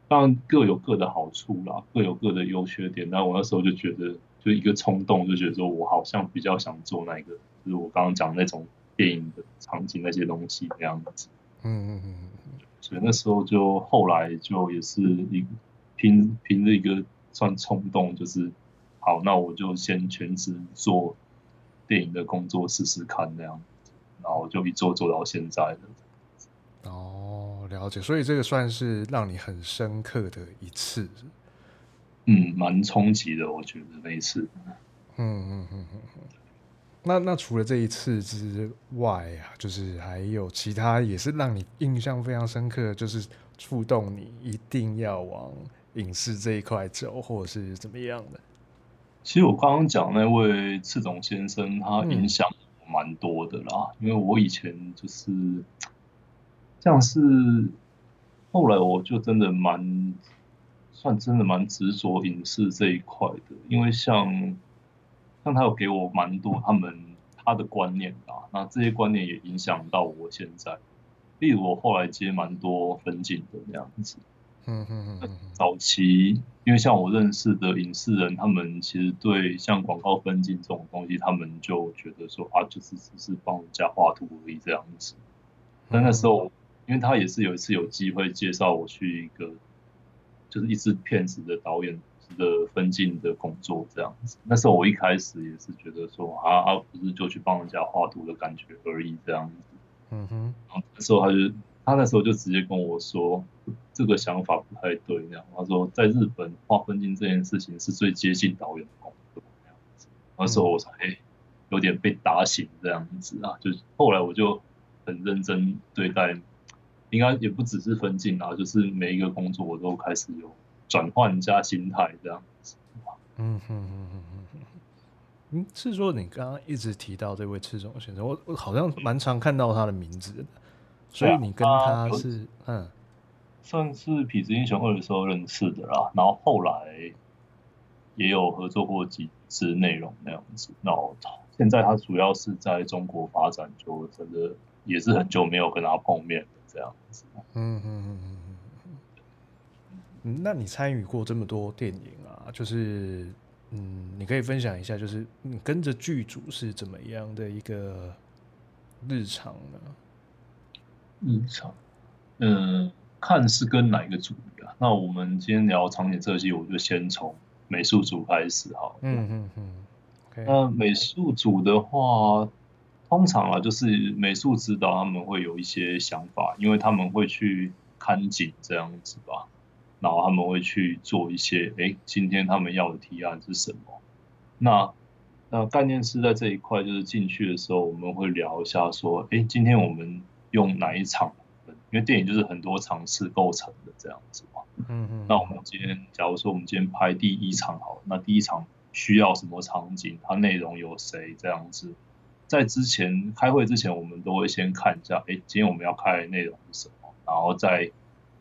[0.09, 3.09] 当然各有各的好处啦，各有各的优缺点。
[3.09, 8.67] 但我那时候就觉得，就一个冲动，就觉得说我好像比较想做那个，就是我刚刚讲那种
[8.97, 11.29] 电影的场景那些东西那样子。
[11.63, 12.15] 嗯嗯嗯。
[12.81, 15.45] 所以那时候就后来就也是一
[15.97, 18.51] 凭凭着一个算冲动，就是
[18.99, 21.17] 好，那我就先全职做
[21.87, 23.61] 电影的工作试试看那样。
[24.23, 26.91] 然后就一做做到现在的。
[26.91, 31.09] 哦，了解，所以这个算是让你很深刻的一次。
[32.27, 34.47] 嗯，蛮冲击的，我觉得那一次。
[35.17, 36.01] 嗯嗯嗯嗯
[37.03, 45.51] 那那除了这一次之外啊，就是还有其他也是让你印象非常深刻，就是触动你一定要往
[45.95, 48.41] 影视这一块走，或者是怎么样的？
[49.23, 52.47] 其实我刚刚讲那位赤塚先生，他影响
[52.87, 55.33] 蛮多的啦，嗯、因为我以前就是
[56.81, 57.19] 像是
[58.53, 60.15] 后来我就真的蛮
[60.93, 64.55] 算真的蛮执着影视这一块的，因为像。
[65.45, 67.05] 像他有给我蛮多他们
[67.37, 70.79] 他的观念吧，那这些观念也影响到我现在。
[71.39, 74.19] 例如我后来接蛮多分镜的那样子，
[74.67, 75.39] 嗯嗯嗯。
[75.55, 85.15] 早期因为像我认识的影视人，他们其实对像广告分镜这种东西，他们就觉得说啊，就是只是帮人家画图而已这样子。
[85.89, 86.53] 但那时候，
[86.87, 89.55] 因为他也是有一次有机会介绍我去一个，
[90.51, 91.99] 就是一支片子的导演。
[92.37, 99.77] 的分镜的工作这样子，那时候我一开始也是觉得说啊，啊不是就去帮人家画图的感觉而已这样子，
[100.11, 103.45] 嗯哼，然后那时候他就他那时候就直接跟我说，
[103.93, 105.45] 这个想法不太对，那样。
[105.57, 110.07] 他说在日本画分镜这件事情是最接近导演的工作那样子，
[110.39, 110.91] 那时候我才
[111.71, 114.61] 有点被打醒这样子啊，就后来我就
[115.05, 116.39] 很认真对待，
[117.11, 120.51] 应该也不只是分镜啊，就是每一个工作我都开始有。
[120.91, 122.75] 转换加心态这样子，
[123.37, 124.81] 嗯哼哼哼哼哼，
[125.53, 130.45] 嗯，是说你刚刚一直提到这位赤塚先生，我我好像蛮常看到他的名字的，
[131.11, 132.89] 所以你跟他是嗯，
[133.63, 137.13] 算是《痞子英雄二》的时候认识的啦，然后后来
[138.17, 141.17] 也有合作过几次内容那样子，然后
[141.57, 144.53] 现在他主要是在中国发展，就真的
[144.85, 147.25] 也是很久没有跟他碰面的这样子，
[147.55, 148.50] 嗯哼哼哼。
[150.23, 153.27] 嗯，那你参与过这么多电影啊，就是，
[153.71, 158.15] 嗯，你可以分享一下，就是你跟着剧组是怎么样的一个
[159.09, 159.79] 日常呢？
[161.21, 161.75] 日常，
[162.39, 164.73] 嗯，看是跟哪一个组啊？
[164.79, 167.35] 那我们今天聊场景设计，我就先从
[167.69, 168.93] 美术组开始哈。
[169.03, 169.75] 嗯嗯嗯。
[170.33, 170.45] Okay.
[170.47, 172.49] 那美术组的话，
[173.09, 179.47] 通常啊，就是美术指导他们会有一些想法，因为他们会去看景这样子吧。
[180.01, 184.01] 然后他们会去做一些，哎，今天他们要的提案是什么？
[184.59, 184.91] 那
[185.51, 191.33] 那概念是在这一块，就是进去的时候，我们会聊一下，说，哎，今天我们用哪一场？
[191.93, 194.63] 因为电影就是很多场次构成的这样子嘛。
[194.89, 195.27] 嗯嗯。
[195.29, 200.19] 那我们今天，假如说我们今天拍第一场好了，那第一场需要什么场景？
[200.23, 201.35] 它内容有谁？
[201.37, 201.93] 这样子，
[202.47, 207.13] 在之前开会之前，我们都会先看一下，哎，今天我们要开的内容是什么？
[207.27, 207.91] 然后再。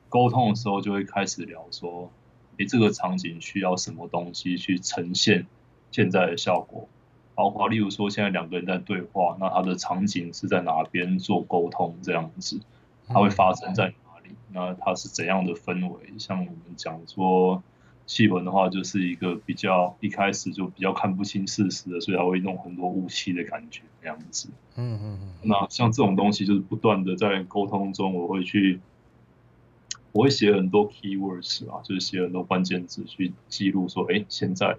[0.10, 2.12] 沟通的时候就会开始聊说，
[2.58, 5.46] 诶，这个场景需要什么东西去呈现
[5.92, 6.90] 现在的效果，
[7.36, 12.60] 包括例如说现在两个人在对话，那他的场景是在哪边做沟通这样子，
[13.08, 14.36] 它会发生在哪里？
[14.52, 16.00] 那它是怎样的氛围？
[16.18, 17.62] 像我们讲说
[18.08, 24.50] 戏文的话，就是一个比较一开始就比较看不清事实的，所以他会弄很多雾气的感觉这样子。
[24.76, 25.34] 嗯嗯嗯。
[25.44, 28.80] 那像这种东西就是不断的在沟通中，我会去。
[30.12, 34.76] 我会写很多 keywords 啊，就是写很多关键字去记录说，哎，现在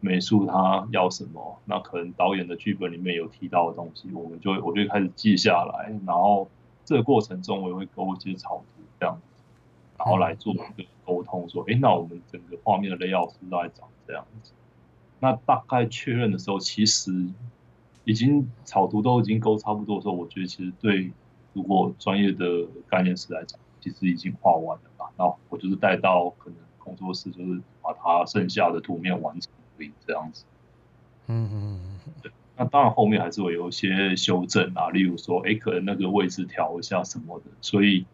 [0.00, 1.60] 美术他要什么？
[1.66, 5.90] 那可能导演的剧本里面有提到的东西，我们就我就开始记下来。
[6.06, 6.48] 然后
[6.84, 9.22] 这个过程中，我也会勾一些草图这样子，
[9.98, 14.52] 然后来做一个沟通，说，哎，那我们整个画面的 layout 是大概长这样子。
[15.20, 17.12] 那大概确认的时候，其实
[18.04, 21.12] 已经草图都已经勾差不多的时候，我觉得其实对
[21.52, 23.60] 如果专业的概念师来讲。
[23.84, 30.46] 其实已经画完了吧，然后我就是带到可能工作室，就是把它剩下的图面完成而已，这样子。
[31.26, 32.30] 嗯嗯嗯。
[32.56, 37.44] 那当然后面还是会有一些修正啊，例如说，哎，可能那个位置调一下什么的。
[37.60, 38.06] 所以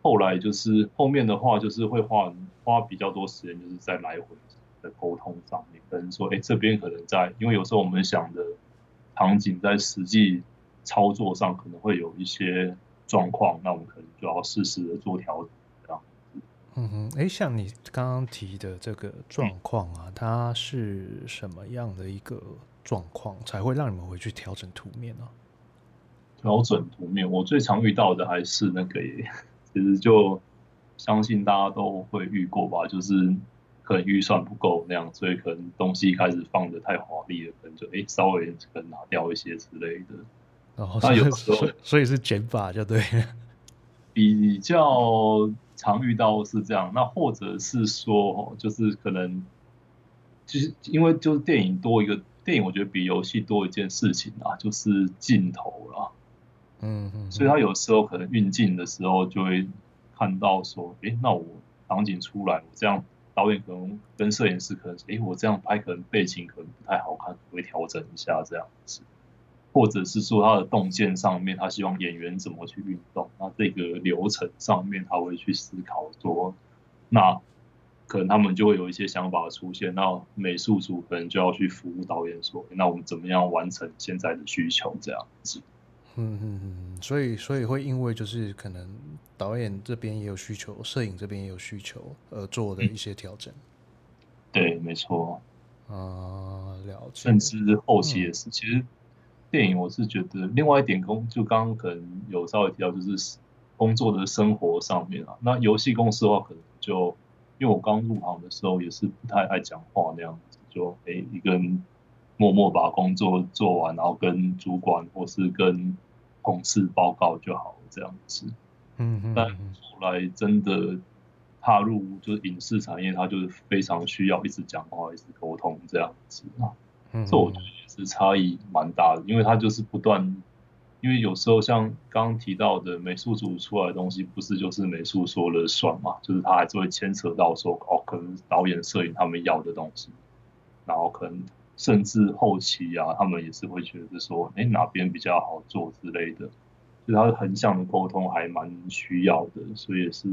[0.00, 2.32] 后来就是后面的话，就是会花
[2.64, 4.34] 花比较多时间，就是在来回
[4.80, 8.42] 的沟通上面，可能说，哎，这边可能在，因为有时候我们想的
[9.14, 10.42] 场景在实际
[10.84, 12.74] 操作上可能会有一些。
[13.12, 15.50] 状况，那我们可能就要适时的做调整。
[16.74, 22.42] 嗯哼，哎，像你刚刚提的这个状况啊，嗯、它是什么样的一个
[22.82, 25.28] 状况才会让你们回去调整图面呢？
[26.40, 29.00] 调整图面，我最常遇到的还是那个，
[29.74, 30.40] 其实就
[30.96, 33.12] 相信大家都会遇过吧，就是
[33.82, 40.14] 可能预算不够那样，所以可能东西开始放的太华丽了，可能就哎稍微可能拿掉一些之类的。
[40.76, 43.02] 然后那有时候，所以是减法就对。
[44.14, 49.42] 比较常遇到是这样，那或者是说，就是可能，
[50.46, 56.08] 就是因为就是电影多一个电影我觉得比游戏多一件事情啊，就是镜头啦。
[56.80, 59.66] 嗯嗯，所以他有时候可能运镜的时候就会
[60.18, 61.44] 看到说，诶，那我
[61.88, 63.02] 场景出来，我这样
[63.34, 69.00] 导演可能跟摄影师可能，诶，我这样拍可能背景可能不太好看，会调整一下这样子，
[69.72, 76.54] 或者是说他的动线上面，他希望演员怎么去运动，那这个流程上面他会去思考说，
[77.08, 77.40] 那
[78.06, 85.62] 可能他们就会有一些想法出现，那美术组可能就要去服务导演说，那我们怎么样完成现在的需求这样子。
[86.16, 88.86] 嗯嗯嗯，所以所以会因为就是可能
[89.38, 93.52] 导演这边也有需求，摄影这边也有需求，而做的一些调整。
[94.52, 95.40] 对，没错。
[95.88, 97.22] 啊，了解。
[97.22, 97.56] 甚至
[97.86, 98.84] 后期也是，嗯、其实
[99.52, 103.38] 电影我是觉得另外一点工，就刚刚可能有稍微提到，就是
[103.76, 105.36] 工作的生活上面啊。
[105.38, 107.16] 那游戏公司的话，可能就
[107.58, 111.84] 因为我刚入行的时候也是不太爱讲话那样子，就诶、欸、一个人。
[112.38, 115.96] 默默把工作做完，然后跟主管或是跟
[116.42, 118.46] 同事报告就好，这样子。
[118.96, 119.34] 嗯嗯。
[119.36, 120.98] 但后来真的
[121.60, 126.72] 踏入就是影视产业，它就是非常需要一直讲话、一直沟通这样子啊。
[127.26, 130.36] 这我觉得也是差异蛮大的，因为他就是不断，
[131.00, 140.10] 因为有时候像刚刚提到的美术组出来的东西，不是就是美术说了算嘛，就是他还是会牵扯到说哦，可能导演、摄影他们要的东西，
[140.86, 141.42] 然后可能。
[141.74, 146.48] 甚至后期啊，他们也是会觉得说，哎、哪边比较好做之类的，
[147.06, 150.28] 所以他横向的沟通还蛮需要的，所以也是，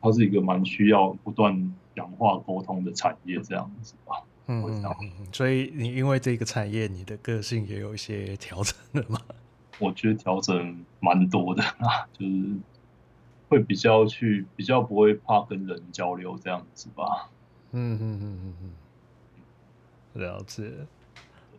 [0.00, 4.16] 它是一个蛮需要不断讲话沟通的产业这样子吧。
[4.46, 5.26] 嗯嗯嗯。
[5.32, 9.18] 所以你因为这个产业，你的个性也有一些调整了吗？
[9.78, 12.56] 我觉得调整蛮多的啊， 就是
[13.48, 17.30] 会比较去比较不会怕跟人交流这样子吧。
[17.72, 20.22] 嗯嗯嗯嗯嗯。
[20.22, 20.70] 了解，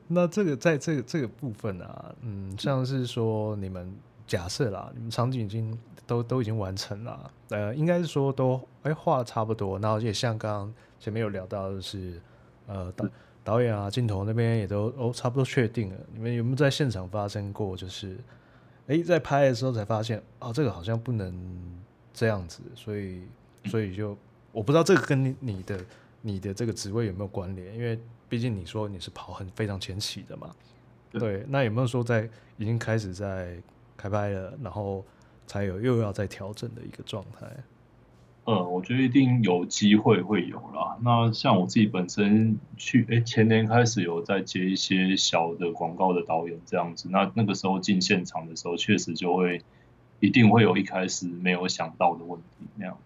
[0.08, 3.92] 那这个在这个这个部分啊，嗯，像是说你们
[4.28, 12.22] 假设啦，你们场景已经都都已经完成了，呃，应该是说都哎画的差不多，然后也像刚刚前面有聊到的是，
[12.68, 13.10] 呃导
[13.44, 18.18] 导演啊镜头那边也都哦差不多确定了，你们有没有在现场发生过，就是
[18.88, 21.34] 哎在拍的时候才发现哦这个好像不能
[22.14, 23.24] 这样子，所以
[23.66, 24.18] 所以就
[24.52, 25.86] 我不知道这个跟你你的
[26.22, 28.00] 你的这个职位有没有关联，因为。
[28.30, 30.50] 毕竟你说你是跑很非常前期的嘛，
[31.12, 33.56] 对，那有没有说在已经开始在
[33.96, 35.06] 开拍了，然后
[35.46, 37.46] 才有又要再调整的一个状态？
[38.46, 40.98] 呃，我觉得一定有机会会有啦。
[41.02, 49.62] 那像我自己本身去，哎，前年开始有在接一些小的广告的导演这样子，那那个时候进现场的时候，确实就会
[50.20, 52.98] 一定会有一开始没有想到的问题那样。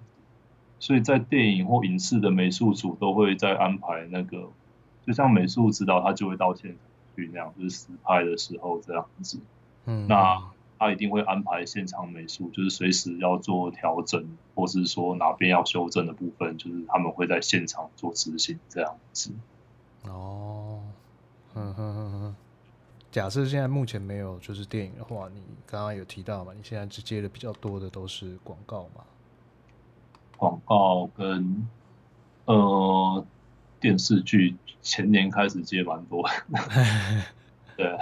[0.80, 4.50] 所以在电影或影视的美术组都会在安排那个。
[5.06, 6.80] 就像美术指导，他就会到现场
[7.16, 9.40] 去那样，就是实拍的时候这样子。
[9.86, 10.38] 嗯，那
[10.78, 19.32] 他一定会安排现场美术，就是随时要做调整，或是说哪边要修正的部分，就是他们会在现场做执行这样子。
[20.04, 20.82] 哦，
[21.56, 22.36] 嗯哼哼哼。
[23.12, 26.54] 假设现在目前没有就是电影的话，你刚刚有提到嘛？
[26.56, 29.04] 你现在只接的比较多的都是广告嘛？
[30.38, 31.68] 广告跟
[32.46, 33.26] 呃。
[33.80, 36.28] 电视剧前年开始接蛮多，
[37.78, 37.96] 对，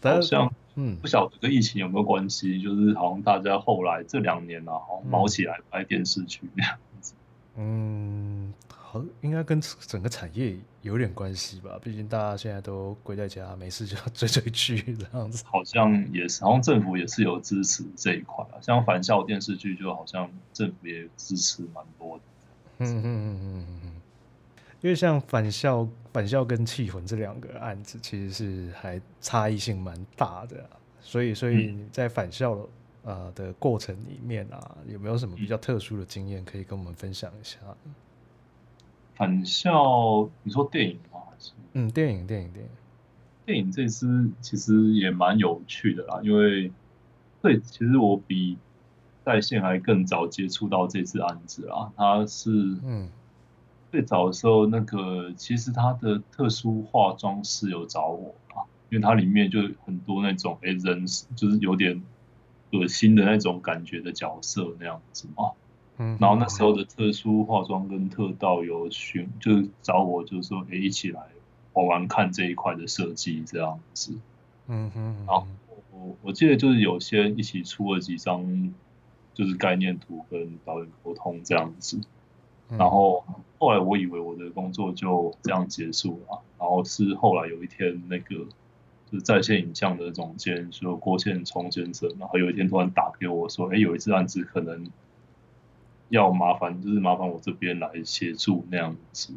[0.00, 7.14] 好像嗯，不晓得跟疫情有没有关系，就是好像大家后来这两年啊，好像卯起来拍电视剧那样子。
[7.56, 11.78] 嗯，好，应该跟整个产业有点关系吧？
[11.82, 15.42] 毕竟大家现在都归在家，没事就要追追剧这样子。
[15.46, 18.60] 好像也是，好像政府也是有支持这一块啊。
[18.60, 22.22] 像返校电视剧，就好像政府也支持蛮多的。
[22.80, 23.92] 嗯嗯嗯嗯嗯，
[24.80, 32.62] 因为像返校、返校跟缉魂这两个案子，其实是还差异性蛮大的，啊，所以所以你在返校的
[33.04, 37.58] 呃的过程里面啊，有没有什么比较特殊的经验可以跟我们分享一下？
[39.14, 41.20] 返校，你说电影吗？
[41.72, 42.70] 嗯，电影，电影，电影，
[43.44, 46.70] 电影这次其实也蛮有趣的啦，因为
[47.42, 48.56] 对，其实我比。
[49.26, 52.48] 在线还更早接触到这次案子啊，它是
[52.84, 53.08] 嗯，
[53.96, 62.02] 最早的时候那个其实他的特殊化妆师有找我啊，因为它里面就很多那种哎人就是有点
[62.72, 65.52] 恶心的那种感觉的角色那样子嘛，
[65.96, 71.22] 嗯，然后那时候的特殊化妆跟特道有寻就是找我就是说哎一起来
[71.72, 74.12] 玩玩看这一块的设计这样子，
[74.66, 75.46] 嗯哼，然后
[75.92, 78.74] 我我记得就是有些一起出了几张。
[79.34, 82.00] 就是概念图跟导演沟通这样子，
[82.68, 83.24] 然后
[83.58, 88.34] 后来我以为我的工作就这样结束了，然后是后来有一天那个
[89.10, 94.90] 就是在线影像的总监说郭宪聪先生，然后有一天突然打给我说，哎，有一次案子可能
[96.08, 99.32] 要麻烦，就是麻烦我这边来协助那样子。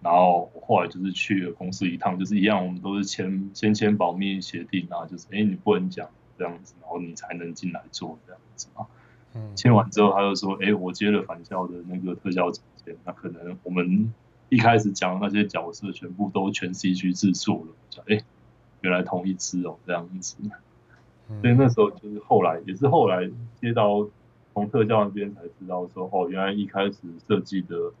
[0.00, 6.08] 然后后来就是去了公司一趟，就是一样，我们都是签先签保密协定啊，就是哎你不能讲
[6.38, 8.86] 这样子，然后你才能进来做这样子啊。
[9.34, 14.12] 嗯，签完之后他就说，哎，我接了返校的那个特效总监，那可能我们
[14.48, 18.22] 一开始讲的那些角色全部都全 CG 制作了，哎，
[18.80, 20.36] 原来同一只哦这样子。
[21.40, 23.30] 所以那时候就是后来也是后来
[23.60, 24.08] 接到
[24.54, 27.92] 从特效那边才知道说，哦，原来一开始设计的。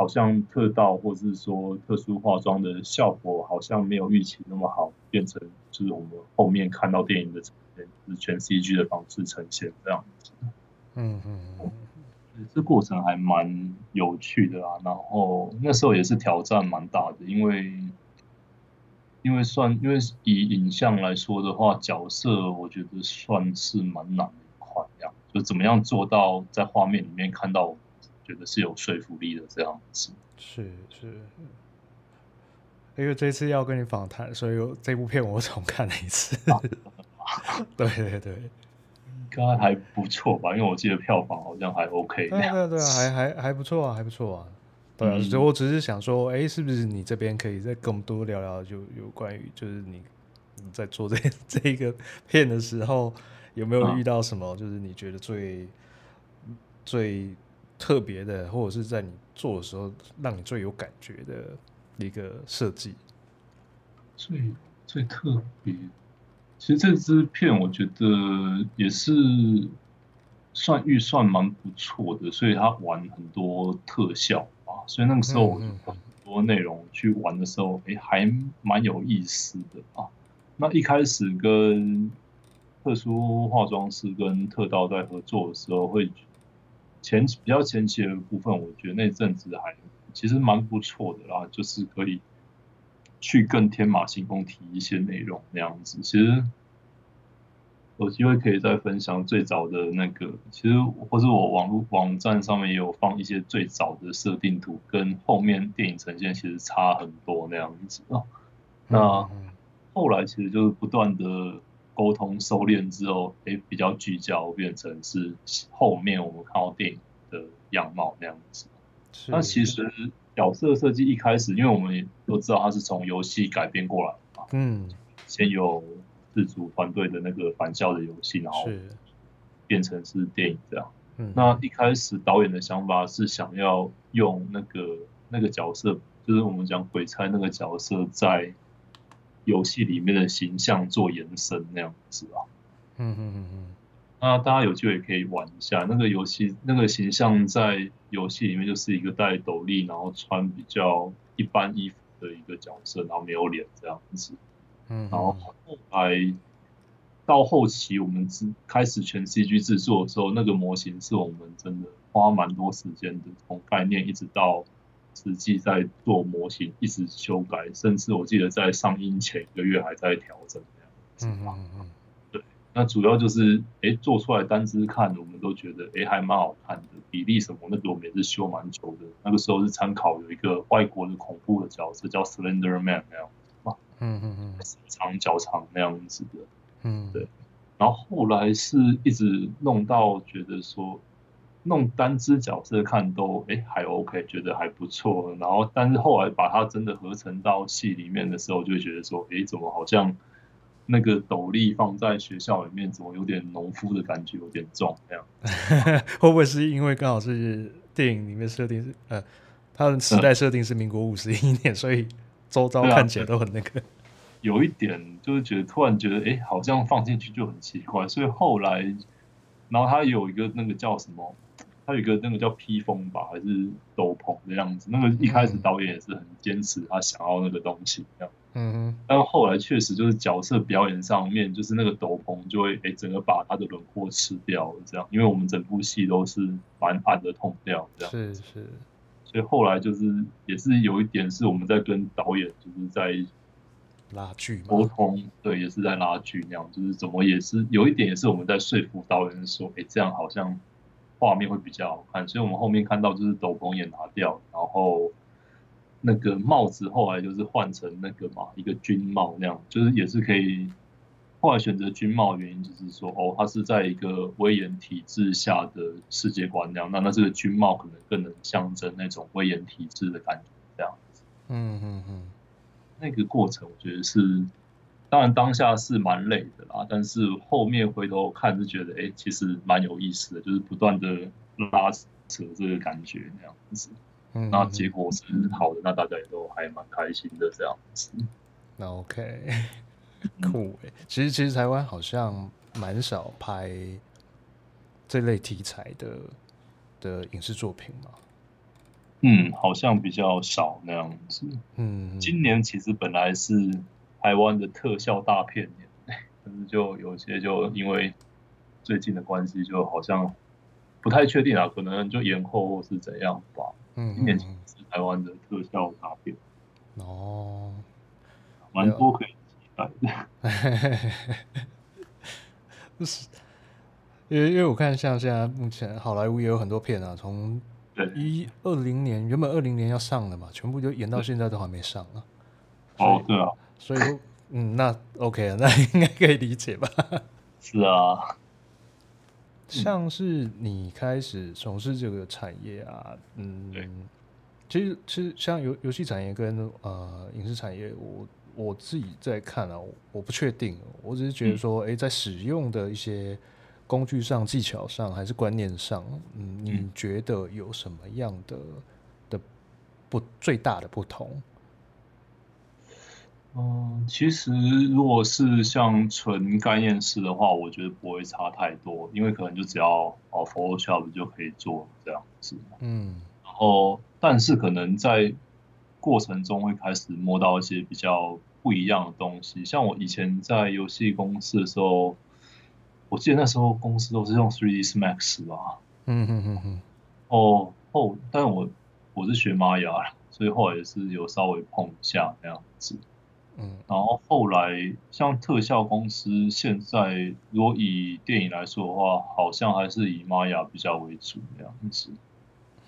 [0.00, 5.42] 好像特道或是说特殊化妆的效果好像没有预期那么好，变成
[5.72, 10.30] 就是我们后面看到电影的呈现就是全 CG 的方式呈现这样子。
[10.94, 11.72] 嗯嗯嗯，
[12.54, 14.78] 这过程还蛮有趣的啊。
[14.84, 17.72] 然后那时候也是挑战蛮大的，因为
[19.22, 27.76] 因为算因为以影像来说的话，角色我觉得算是蛮难的一块，这样就怎么样做到在画面里面看到。
[28.24, 31.18] 觉得是有说服力的这样子，是是，
[32.94, 36.36] 因为这次要跟你访谈，所以这部片我重看了一次。
[36.52, 36.60] 啊、
[37.74, 37.88] 对
[38.20, 38.20] 对
[39.46, 40.56] 该还不错吧？
[40.56, 42.28] 因为我记得票房好像还 OK。
[42.28, 44.46] 对对对，还还还不错啊，还不错啊。
[44.96, 50.02] 对啊，所以、嗯、我只是想说，哎，是不是你这边可以再跟我们多聊聊，就有关于就是你
[50.56, 51.16] 你在做这
[51.46, 51.94] 这一个
[52.26, 53.14] 片的时候，
[53.54, 54.56] 有没有遇到什么？
[54.56, 55.68] 就是你觉得最、啊、
[56.84, 57.28] 最。
[57.80, 59.88] 特别的，或者是在你做的时候，
[60.20, 61.44] 让你最有感觉的
[61.96, 62.92] 一个设计，
[64.16, 64.42] 最
[64.84, 65.72] 最特别。
[66.58, 69.12] 其实这支片我觉得也是
[70.52, 78.32] 算预算蛮不错的，所以他玩很多特效啊，所以那个时候我很多内容去玩的时候，哎、嗯嗯，还
[78.62, 80.06] 蛮有意思的啊。
[80.56, 82.10] 那一开始跟
[82.84, 86.10] 特殊化妆师跟特导在合作的时候会。
[87.00, 89.76] 前比较前期的部分，我觉得那阵子还
[90.12, 92.20] 其实蛮不错的啦，就是可以
[93.20, 95.98] 去更天马行空提一些内容那样子。
[96.02, 96.44] 其实
[97.98, 108.22] 有机会可以再分享最早的那个，其实或是我网络网站上面也有放一些最早的设定图，跟后面电影呈现其实差很多那样子啊。
[108.88, 109.28] 那
[109.94, 111.60] 后来其实就是不断的。
[111.98, 115.34] 沟通收敛之后，诶，比较聚焦，变成是
[115.72, 118.66] 后面我们看到电影的样貌那样子。
[119.26, 119.90] 那其实
[120.38, 124.88] 角色设计一开始，因为我们也都知道它是从游戏改编过来的嘛，嗯，
[125.26, 125.82] 先有
[126.32, 128.68] 自主团队的那个返校的游戏，然后
[129.66, 130.86] 变成是电影这样。
[131.16, 134.96] 嗯，那一开始导演的想法是想要用那个
[135.28, 138.54] 那个角色，就是我们讲鬼差那个角色在。
[139.44, 142.44] 游戏里面的形象做延伸那样子啊，
[142.98, 143.66] 嗯嗯嗯嗯，
[144.20, 154.32] 那大家有机会可以玩一下那个游戏，那个形象在游戏里面就是一个戴斗笠，然后穿比较一般衣服的一个角色，然后没有脸这样子，
[154.88, 156.34] 嗯，然后后来
[157.26, 164.64] 到后期我们制开始全 CG 制作的时候，那个模型是我们真的花蛮多时间的，从概念一直到。
[165.14, 171.26] 实际在做模型，一直修改，甚至我记得在上映前一个月还在调整这样子。
[171.26, 171.90] 嗯嗯嗯。
[172.72, 179.06] 对，那主要就是，哎、欸，做出来单只看，我们都觉得，哎、欸，还蛮好看的，比例什么那个我们也是修蛮久的。
[179.22, 183.76] 那个时候是参考有一个外国的恐怖的角色叫 Slender Man 那样子嘛。
[184.00, 184.54] 嗯嗯嗯。
[184.88, 186.40] 长脚长那样子的。
[186.82, 187.10] 嗯。
[187.12, 187.26] 对。
[187.78, 191.00] 然后后来是一直弄到觉得说。
[191.64, 195.36] 弄单只角色看都哎、欸、还 OK，觉得还不错。
[195.38, 200.16] 然后但是后来把它真的合成到戏里面的时候，就会觉得说，哎、欸，怎么好像
[200.90, 205.22] 那个斗笠放在学校里面，怎么有点农夫的感觉，有点重这样。
[206.18, 209.22] 会不会是因为刚好是电影里面设定是呃，
[209.74, 212.08] 它的时代设定是民国五十一年，所以
[212.48, 213.82] 周遭看起来都很那个。
[214.40, 218.80] 有一点就是觉得突然觉得哎、欸，好像放进去就很奇怪，所以后来，
[219.68, 221.34] 然后他有一个那个叫什么？
[221.84, 224.88] 他有一个那个叫披风吧，还是斗篷的样子。
[224.90, 228.32] 那个一开始导演也是很坚持，他想要那个东西这样。
[228.58, 228.94] 嗯哼。
[229.06, 235.06] 但后来确实就是角色表演上面，就是那个斗篷就会诶、欸、整个把他的轮廓吃掉了这样。
[235.10, 236.40] 因为我们整部戏都是
[236.80, 238.10] 蛮暗的痛掉这样。
[238.10, 238.66] 是是。
[239.24, 243.24] 所以后来就是也是有一点是我们在跟导演就是在
[244.12, 246.68] 拉锯沟通，对，也是在拉锯那样。
[246.72, 250.58] 就是怎么也是有一点也是我们在说服导演说，诶、欸、这样好像。
[251.20, 255.10] 画面会比较好看，所以我们后面看到就是斗篷也拿掉，然后
[256.00, 260.70] 那个帽子后来就是换成那个嘛，一个军帽那样，就是也是可以。
[261.40, 271.22] 后来选择军帽的原因就是说，哦，它是在一个威严体制下的世界观那样，那那这个军帽可能更能象征那种威严体制的感觉这样子。
[271.46, 272.22] 嗯嗯嗯，
[272.98, 274.44] 那个过程我觉得是，
[275.08, 281.30] 当然当下是蛮累的啦，但是后面回头看是觉得，哎，其实蛮有意思的，就是不断的
[281.70, 281.88] 拉
[282.26, 283.90] 扯这个感觉那样子。
[284.34, 288.10] 嗯，那结果是好的，那大家也都还蛮开心的这样子。
[288.76, 289.48] 那 OK。
[290.42, 293.70] 酷诶，其实其实台湾好像蛮少拍
[295.06, 296.18] 这类题材的
[297.00, 298.10] 的影视作品嘛。
[299.20, 301.46] 嗯，好像比较少那样子。
[301.76, 303.54] 嗯，今年其实本来是
[304.20, 308.12] 台湾的特效大片年， 但是就有些就因为
[308.82, 310.34] 最近的关系，就好像
[311.00, 313.64] 不太确定啊，可能就延后或是怎样吧。
[314.00, 314.46] 嗯，今年是
[314.88, 316.36] 台湾的特效大片。
[316.98, 317.74] 哦，
[318.70, 319.90] 蛮多可以期待。
[323.04, 323.26] 是，
[324.28, 327.60] 因为因为我看像现在目前好莱坞也有很多片啊，从
[328.14, 332.22] 一二零年原本二零年要上的嘛，全部就延到现在都还没上啊。
[332.98, 334.00] 哦，对啊，所以
[334.50, 336.88] 嗯，那 OK 啊，那应该可以理解吧？
[337.60, 338.36] 是啊，
[339.68, 343.72] 像是你开始从事这个产业啊，嗯，
[344.68, 348.26] 其实其实像游游戏产业跟呃影视产业，我。
[348.54, 349.78] 我自己在看啊，
[350.10, 353.38] 我不确定，我只是觉得说，哎、嗯欸，在使用的一些
[353.86, 356.04] 工具上、技巧上，还是观念上，
[356.34, 358.58] 嗯，你觉得有什么样的
[359.30, 359.40] 的
[360.08, 361.40] 不最大的不同？
[363.58, 364.52] 嗯，其实
[364.90, 372.56] 如果是像纯概念式的话，我觉得不会差太多，因为可能就只要哦 Photoshop 就可以做这样子。
[372.80, 375.34] 嗯，然后但是可能在
[376.00, 378.38] 过程中会开始摸到一些比较。
[378.60, 382.16] 不一样的东西，像我以前在游戏公司的时候，
[383.08, 385.78] 我记得那时候公司都是用 3ds Max 吧。
[386.06, 386.80] 嗯嗯嗯嗯。
[387.28, 388.68] 哦哦，但我
[389.14, 392.96] 我是学玛雅，所以后来也是有稍微碰一下那样子。
[393.58, 393.76] 嗯。
[393.86, 402.10] 然后后来像特效公司，现在如果以电影来说的话，好像还是以玛雅比较为主那样子。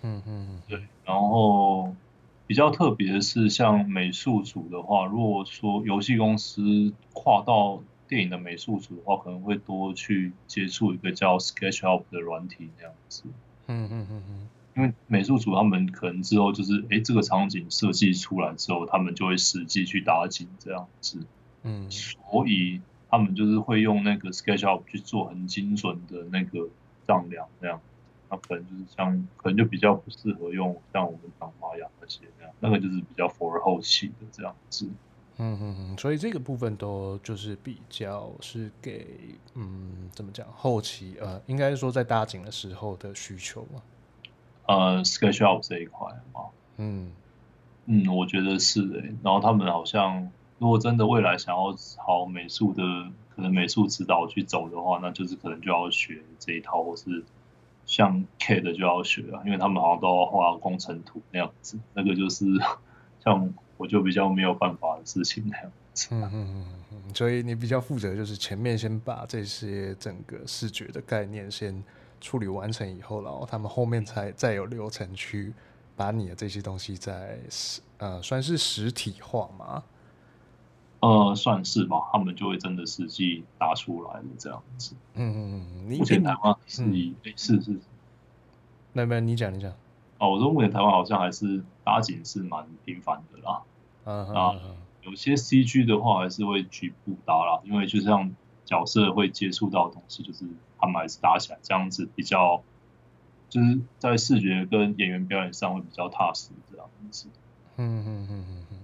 [0.03, 0.63] 嗯嗯嗯。
[0.69, 1.95] 对，然后。
[2.47, 13.23] 比较特别的是，像美术组的话，如果说游戏公司跨到电影的美术组的话，可能会多去接触一个叫 SketchUp 的软体这样子。
[13.69, 14.49] 嗯嗯嗯嗯。
[14.77, 21.19] 因为美术组他们可能之后就是，哎，这个场景设计出来之后，他们就会实际去打景这样子。
[21.63, 21.91] 嗯。
[21.91, 26.69] 所以他们就是会用那个 SketchUp 去做很精准的那个
[27.07, 27.81] 丈量这样。
[28.31, 34.89] 那可能就是像，可能就比较不适合用像我们讲玛雅那些那样，那个就是比较 for 后期的这样子。
[35.43, 43.83] 嗯嗯嗯，所以这个部分都就是比较是给嗯怎么讲后期呃，应该是说在搭景的时候的需求嘛。
[44.71, 46.43] 呃，SketchUp 这一块嘛，
[46.77, 47.13] 嗯
[47.87, 49.15] 嗯，我觉得是诶、欸。
[49.23, 52.83] 然后他们好像如果真的未来想要朝美术的
[53.35, 57.25] 可能美术指导去走的话，那就是可能就要学这一套或是。
[57.87, 62.47] 像 CAD 就要学啊，因为他们好像都要画工程图那样子，那个就是
[63.25, 66.09] 像我就比较没有办法的事情那样子。
[66.13, 71.83] 嗯嗯嗯嗯，所以你比较负责就是前面先把这些整个视觉的概念先
[72.21, 75.53] 处理完成以后，然后他们后面才再有流程去
[75.97, 77.39] 把你的这些东西再
[77.99, 79.83] 呃算是实体化嘛。
[81.01, 84.95] 呃，算是吧，他们就会真的实际打出来的这样子。
[85.15, 87.81] 嗯嗯嗯，目前台湾是以诶、嗯欸，是是。
[88.93, 89.73] 那边你讲你讲。
[90.19, 93.63] 哦，我说目前台湾好像还是打景是蛮频繁的啦。
[94.05, 94.35] 嗯嗯。
[94.35, 94.61] 啊，
[95.01, 98.31] 有些 CG 的话还是会局部打啦，因为就像
[98.71, 100.45] 角色会接触到的东西，就是
[100.79, 102.63] 他们还是打起来这样子比较，
[103.49, 107.27] 就是在视觉跟演员表演上会比较踏实这样子。
[107.79, 108.79] 嗯嗯嗯嗯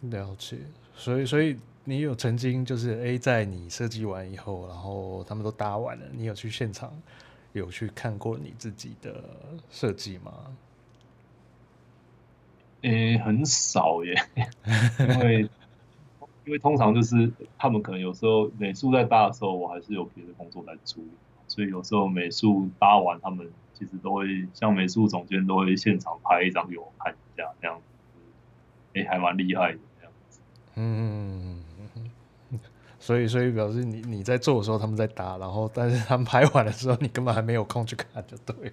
[0.00, 0.10] 嗯。
[0.10, 0.56] 了解，
[0.94, 6.90] 所以所以你有曾经就是 A 在你设计完以后，然后他们都搭完了，你有去现场
[7.52, 9.22] 有去看过你自己的
[9.70, 10.32] 设计吗？
[12.82, 14.14] 诶、欸，很少耶，
[15.00, 15.48] 因为
[16.48, 21.10] 因为通常就是他们可能有时候美术在搭的时候，我还是有别的工作在处理，
[21.46, 27.82] 所以有时候美术搭完，他们其实都会像美术总监都会现场拍一张给我看一下，这样子，
[28.94, 30.40] 诶、欸，还蛮厉害的这样子。
[30.76, 31.62] 嗯，
[32.98, 38.72] 所以所以表示你你在做的时候他们在搭，然后但是他们拍完的时候你根本还没有空去看，就对。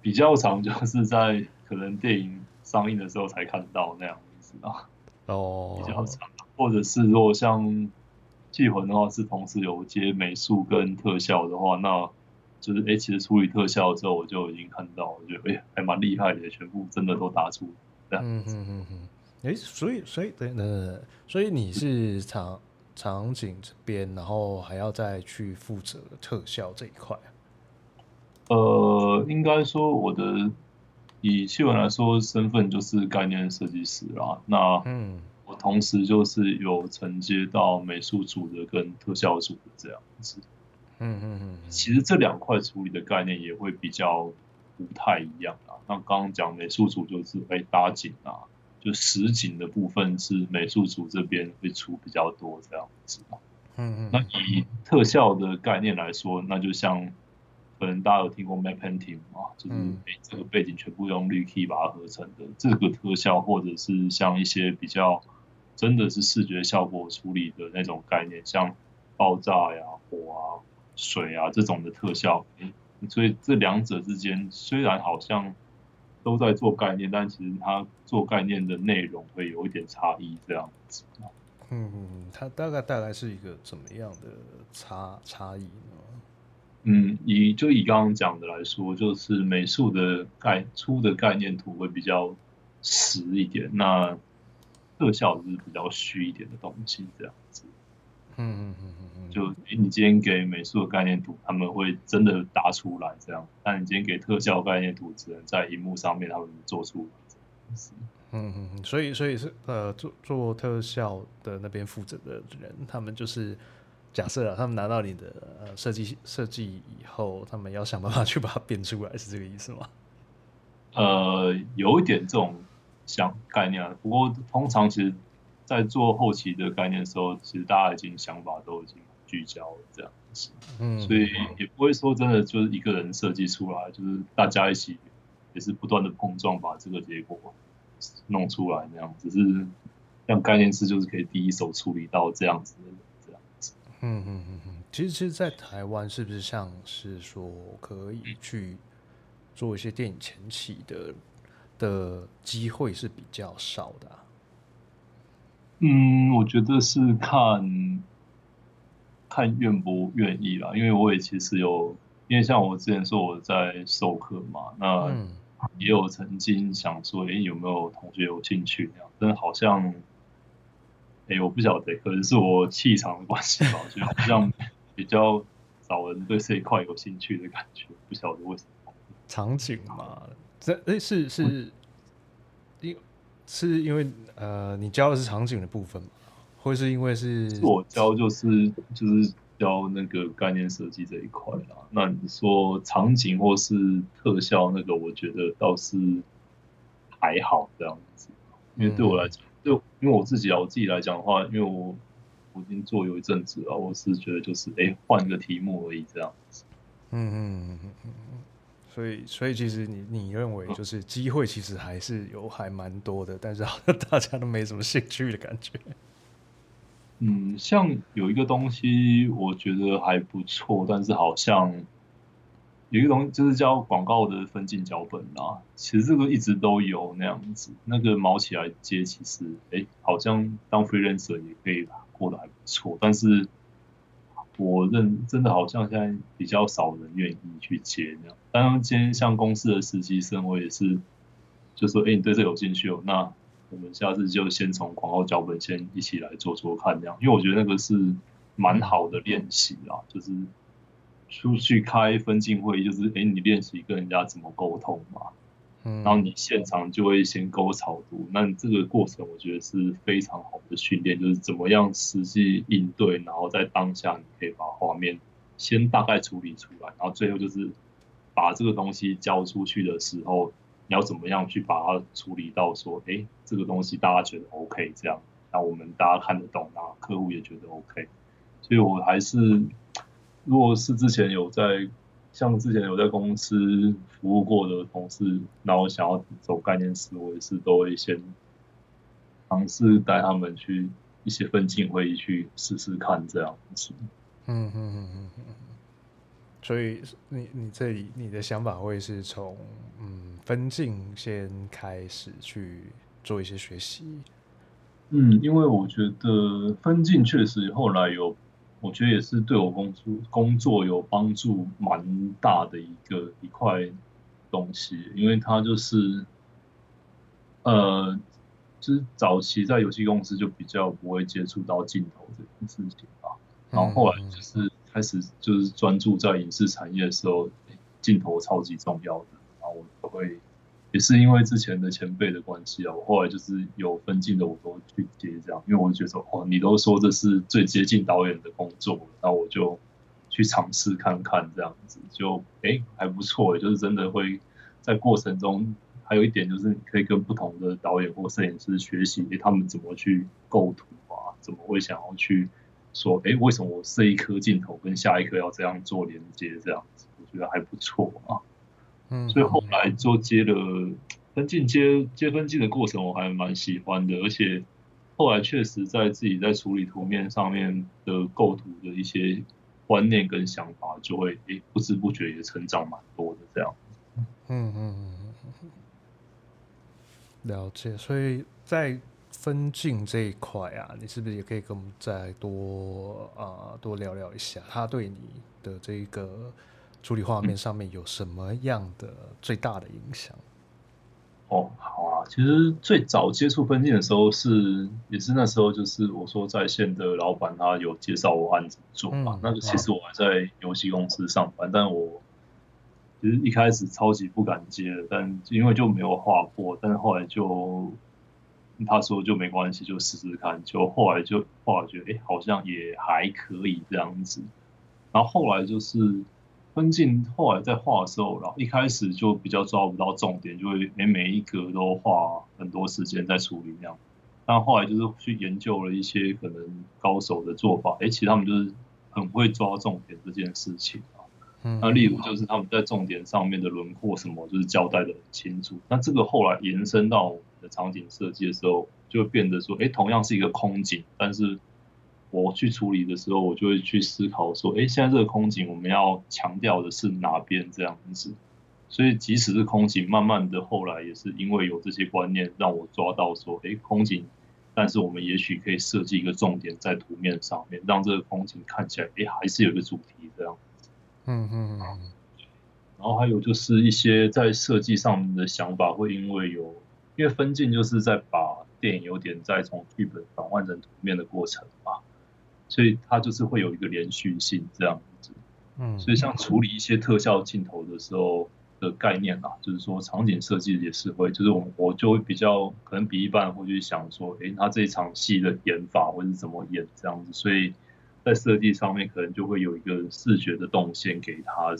[0.00, 4.88] 比较常就是在可能电影上映的时候才看到那样子啊。
[5.26, 6.26] 哦，比较常，
[6.58, 7.90] 或者是如果像
[8.52, 12.10] 缉魂的话，是同时有接美术跟特效的话，那
[12.60, 17.72] 就是哎、欸，其实处理特效之后，我就已经看到，我觉得哎，还蛮厉害的，全部真的都打出
[18.10, 18.24] 这样。
[18.26, 19.08] 嗯嗯嗯嗯。
[19.44, 22.60] 哎、欸，所以所以对，呃，所以你是场
[22.94, 27.16] 场景这边，然后还要再去负责特效这一块。
[28.48, 30.50] 呃，应该说我的。
[31.20, 34.40] 以缉魂来说，身份就是概念设计师啦。
[34.46, 40.40] 那嗯，我同时就是有承接到美术组的跟特效组的这样子。
[41.00, 41.58] 嗯嗯嗯。
[41.68, 44.30] 其实这两块处理的概念也会比较
[44.76, 45.74] 不太一样啊。
[45.86, 48.48] 那刚刚讲美术组就是会搭景啊，
[48.80, 53.20] 就实景的部分是美术组这边会出比较多这样子。
[53.76, 54.10] 嗯嗯。
[54.12, 57.12] 那以特效的概念来说，那就像。
[57.80, 59.76] 可能大家有听过 Matte Painting 嘛，就是
[60.20, 65.22] 这个背景全部用绿 key 把它合成的这个特效，或者是像一些比较
[65.78, 68.74] 真的是视觉效果处理的那种概念，像
[69.16, 70.42] 爆炸呀、火啊、
[70.96, 72.44] 水啊这种的特效。
[73.08, 75.54] 所以这两者之间虽然好像
[76.24, 81.04] 都在做概念，但其实它做概念的内容会有一点差异，这样子。
[81.70, 84.32] 嗯嗯，它大概带来是一个怎么样的
[84.72, 85.94] 差差异呢？
[86.82, 92.34] 嗯，以就以刚刚讲的来说，就是美术的概出的概念图会比较
[92.82, 94.18] 实一点，那
[94.98, 97.62] 特效就是比较虚一点的东西，这样子。
[98.36, 99.30] 嗯嗯嗯嗯嗯。
[99.30, 107.76] 就你今天给美术的概念图，他们会真的搭出来这样，但你今天给特效概念图，只能在荧幕上面他们做出来。
[108.32, 113.56] 嗯嗯嗯，所以所以是呃做做特效的那边负责的人，他们就是。
[114.10, 119.88] 假设啊，他们拿到你的呃设计设计以后，他们要想办法去把它变出来，是这个意思吗？
[120.94, 122.56] 呃，有一点这种
[123.08, 123.96] 想概念啊。
[124.00, 125.12] 不过通常其实，
[125.64, 128.96] 在做后期的概念的时候，其实大家已经想法都已经
[129.26, 130.50] 聚焦了这样子。
[130.78, 131.26] 嗯，所以
[131.58, 134.96] 也不会说真的就是一个人设计出来，就是大家一起
[135.54, 137.36] 也是不断的碰撞，把这个结果
[138.28, 139.12] 弄出来那样。
[139.18, 139.66] 只是
[140.28, 142.92] 像概念师，就是可以第一手处理到这样子的
[143.26, 143.72] 这样子。
[144.00, 147.50] 嗯嗯嗯嗯，其实其实，在台湾是不是像是说
[147.80, 148.76] 可以去
[149.56, 151.12] 做一些电影前期的
[151.78, 154.24] 的机会是比较少的啊？
[155.80, 158.02] 嗯，我觉得是看
[159.28, 165.08] 看愿不愿意啦，因为我也其实有，因为像我之前说我在授课嘛，那
[165.78, 169.94] 也有曾经想说，哎，有没有同学有兴趣那样，但好像。
[171.30, 174.50] 哎、欸，我不晓得，可能是我气场的关系吧， 就好像
[174.94, 175.44] 比较
[175.86, 178.94] 少人对这一块有兴趣的感觉，不晓得为什么。
[179.26, 180.22] 场景嘛，
[180.68, 181.70] 这哎、欸、是是
[182.82, 182.96] 因
[183.46, 186.08] 是因为呃，你教的是场景的部分吗？
[186.62, 191.76] 或是因为是，我教就是就是教那个概念设计这一块啦。
[191.88, 193.74] 那你说场景或是
[194.22, 195.96] 特效那个，我觉得倒是
[197.18, 198.28] 还好这样子，
[198.76, 199.42] 因为对我来讲。
[199.42, 201.94] 嗯就因为我自己啊，我自己来讲的话，因为我
[202.52, 206.64] 我已经做有一阵子了，我是觉得就是哎，换个题目而已这样子。
[207.10, 208.38] 嗯嗯嗯嗯嗯。
[208.94, 215.72] 所以所以其实你你认为就是机会其实还是有还蛮多的，但是好像大家都没什么兴趣的感觉。
[217.20, 221.74] 嗯，像有一个东西我觉得还不错，但是好像。
[222.90, 233.46] 有一个东西就是叫广告的分镜脚本啊，其实这个一直都有那样子，那个毛起来接，其实哎，好像当 freelancer 也可以过得还不错，但是
[234.58, 238.36] 我认真的好像现在比较少人愿意去接那样。
[238.52, 240.98] 当然今天像公司的实习生，我也是
[241.74, 243.32] 就说，哎，你对这有兴趣哦，那
[243.70, 248.14] 我们下次就先从广告脚本先一起来做做看这样，因为我觉得那个是
[248.56, 250.30] 蛮好的练习啊，就是。
[251.30, 255.47] 出去开分镜会议，就是哎，你练习跟人家怎么沟通嘛，嗯，
[256.04, 265.18] 然后你现场就会先勾草图，那这个过程我觉得是非常好的训练，就是怎么样实际应对，然后在当下你可以把画面
[265.56, 267.70] 先大概处理出来，然后最后就是
[268.34, 270.52] 把这个东西交出去的时候，
[270.86, 275.20] 你要怎么样去把它处理到说，哎，这个东西大家觉得 OK 这样，
[275.52, 278.08] 那我们大家看得懂，然后客户也觉得 OK，
[278.62, 279.62] 所以我还是。
[280.44, 281.62] 如果是之前有在，
[282.32, 283.56] 像之前有在公司
[284.20, 288.22] 服务过的同事，然后想要走概念师，我也是都会先
[289.48, 290.88] 尝试带他们去
[291.24, 293.92] 一些分镜会议去试试看这样子。
[294.46, 295.44] 嗯嗯嗯嗯嗯。
[296.62, 299.56] 所以你你这里你的想法会是从
[300.00, 302.82] 嗯分镜先开始去
[303.24, 304.04] 做一些学习。
[305.10, 308.36] 嗯，因为我觉得分镜确实后来有，
[308.80, 313.88] 我觉得也是对我工作工作有帮助蛮大的一个一块
[314.50, 316.24] 东西，因为它就是，
[317.62, 318.18] 呃，
[318.80, 323.30] 就是早期在游戏公司就比较不会接触到镜头这件事情吧，
[323.70, 327.50] 然后后来就是开始就是专注在影视产业的时候，
[328.00, 329.26] 镜头超级重要的，
[329.60, 330.38] 然后我都会。
[330.90, 339.78] 也是因为之前的前辈的关系啊，我后来就是有分镜的我都去接这样，因为我觉得哦，你都说这是最接近导演的工作，那我就
[340.30, 344.40] 去尝试看看这样子，就哎还不错，就是真的会
[344.80, 345.74] 在过程中
[346.04, 352.48] 还有一点就是可以跟不同的导演或摄影师学习，他们怎么去构图啊，怎么会想要去
[352.94, 358.40] 说哎为什么我这一颗镜头跟下一颗要这样做连接这样子，我觉得还不错啊。
[359.10, 360.54] 嗯，所以后来就接了
[361.34, 364.62] 分镜接接分镜的过程，我还蛮喜欢的，而且
[365.16, 369.42] 后来确实在自己在处理图面上面的构图的一些
[369.86, 373.74] 观念跟想法，就会诶、欸、不知不觉也成长蛮多的这样。
[374.48, 374.94] 嗯嗯
[375.62, 375.70] 嗯，
[377.44, 377.96] 了解。
[377.96, 379.00] 所以在
[379.30, 385.16] 分镜这一块啊，你是不是也可以跟我们再多啊、呃、多聊聊一下，他对你
[385.62, 386.52] 的这个。
[387.08, 389.08] 处理画面上面有什么样的
[389.40, 390.36] 最大的影响？
[391.48, 402.20] 哦，好啊，其实最早接触分镜的时候是，也是那时候就是我说在线的老板他有介绍我案子做嘛，嗯、那就其实我还在游戏公司上班，但我
[403.22, 407.90] 其实一开始超级不敢接的，但因为就没有画过，但是后来就
[408.86, 414.42] 他说就没关系，就试试看，就后来就后来觉得哎、欸，好像也还可以这样子，
[415.10, 416.22] 然后后来就是。
[416.78, 423.98] 分镜后来在画的时候，然后一开始就比较抓不到重点，就会每每一格都花很多时间在处理那样。
[424.46, 428.72] 但后来就是去研究了一些可能高手的做法，哎，其实他们就是
[429.10, 431.26] 很会抓重点这件事情啊。
[431.80, 435.76] 那例如就是他们在重点上面的轮廓什么，就是交代的很清楚。
[435.88, 441.58] 那这个后来延伸到我们的场景设计的时候，就会变得说，哎，同样是一个空景，但是。
[442.30, 448.34] 我去处理的时候，我就会去思考说，哎，现在这个空景我们要强调的是哪边这样子？
[448.90, 454.24] 所以即使是空景，慢慢的后来也是因为有这些观念，让我抓到说，哎，空景，
[454.74, 460.88] 但是我们也许可以设计一个重点在图面上面，让这个空景看起来，哎，还是有一个主题这样子。
[461.26, 462.00] 嗯嗯嗯。
[462.98, 466.74] 然后还有就是一些在设计上面的想法，会因为有，
[467.16, 471.68] 因为分镜就是在把电影有点在从剧本转换成图面的过程嘛。
[472.68, 475.30] 所以它就是会有一个连续性这样子，
[475.78, 478.48] 嗯，所以像处理一些特效镜头的时候
[478.78, 487.72] 的概念啊，就是说场景设计也是会，就是我我就会比较可能比一般人会去想说，诶，他这一场戏的演法或是怎么演这样子，所以
[488.24, 491.74] 在设计上面可能就会有一个视觉的动线给他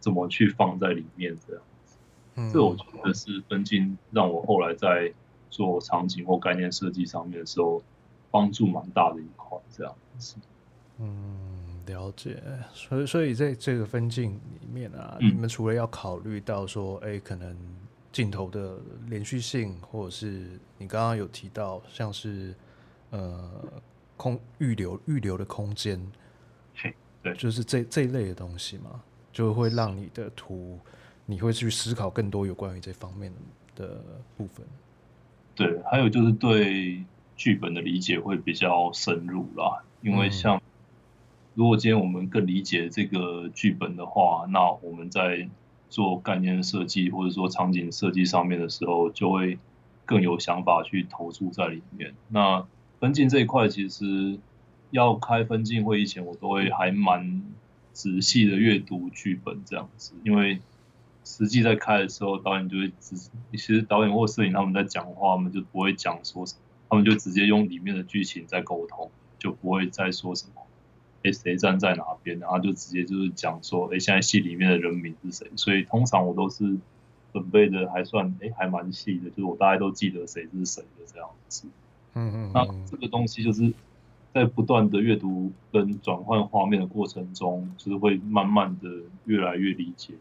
[0.00, 1.96] 怎么去放在里面这样子，
[2.34, 5.12] 嗯，这我觉得是分镜让我后来在
[5.50, 7.82] 做场景或概念设计上面的时候
[8.36, 10.36] 帮助蛮大的一块这样子。
[10.98, 12.42] 嗯，了解。
[12.74, 17.56] 所以，所以在这个分镜里面啊，嗯、你们除了要考虑到说，哎、欸，可能
[18.12, 22.54] 镜头的连续性，或者是你刚刚有提到，像是
[23.10, 23.50] 呃
[24.18, 25.98] 空预留预留的空间，
[27.22, 30.78] 对，就是这这一类的东西嘛，就会让你的图，
[31.24, 33.32] 你会去思考更多有关于这方面
[33.74, 34.02] 的
[34.36, 34.66] 部分。
[35.54, 37.02] 对，还有就是对
[37.36, 39.84] 剧本的理解会比较深入啦。
[40.02, 40.60] 因为像，
[41.54, 45.48] 如果今天我们更理解这个剧本的话，那我们在
[45.88, 49.58] 做概念设计或者说场景设计上面的时候，就会
[50.04, 52.14] 更有想法去投注在里面。
[52.28, 52.66] 那
[52.98, 54.38] 分镜这一块，其实
[54.90, 57.42] 要开分镜会议前，我都会还蛮
[57.92, 60.60] 仔细的阅读剧本这样子，因为
[61.24, 63.16] 实际在开的时候，导演就会直，
[63.52, 69.10] 其实导演或摄影他们在讲话，他们就不会讲说什么，他们就直接用里面的剧情在沟通。
[69.38, 70.62] 就不会再说什么，
[71.22, 75.46] 哎，谁站在哪边，然后就直接就是讲说，哎，现在戏里面的人名是谁？
[75.56, 76.78] 所以通常我都是
[77.34, 81.68] 准备的还算，哎，还蛮细的，就是我大概都记得谁是谁的这样子。
[82.14, 82.50] 嗯嗯。
[82.54, 83.72] 那这个东西就是
[84.32, 88.88] 在不断的阅读跟转换画面的过程中，就是会慢慢的
[89.26, 90.14] 越来越理解，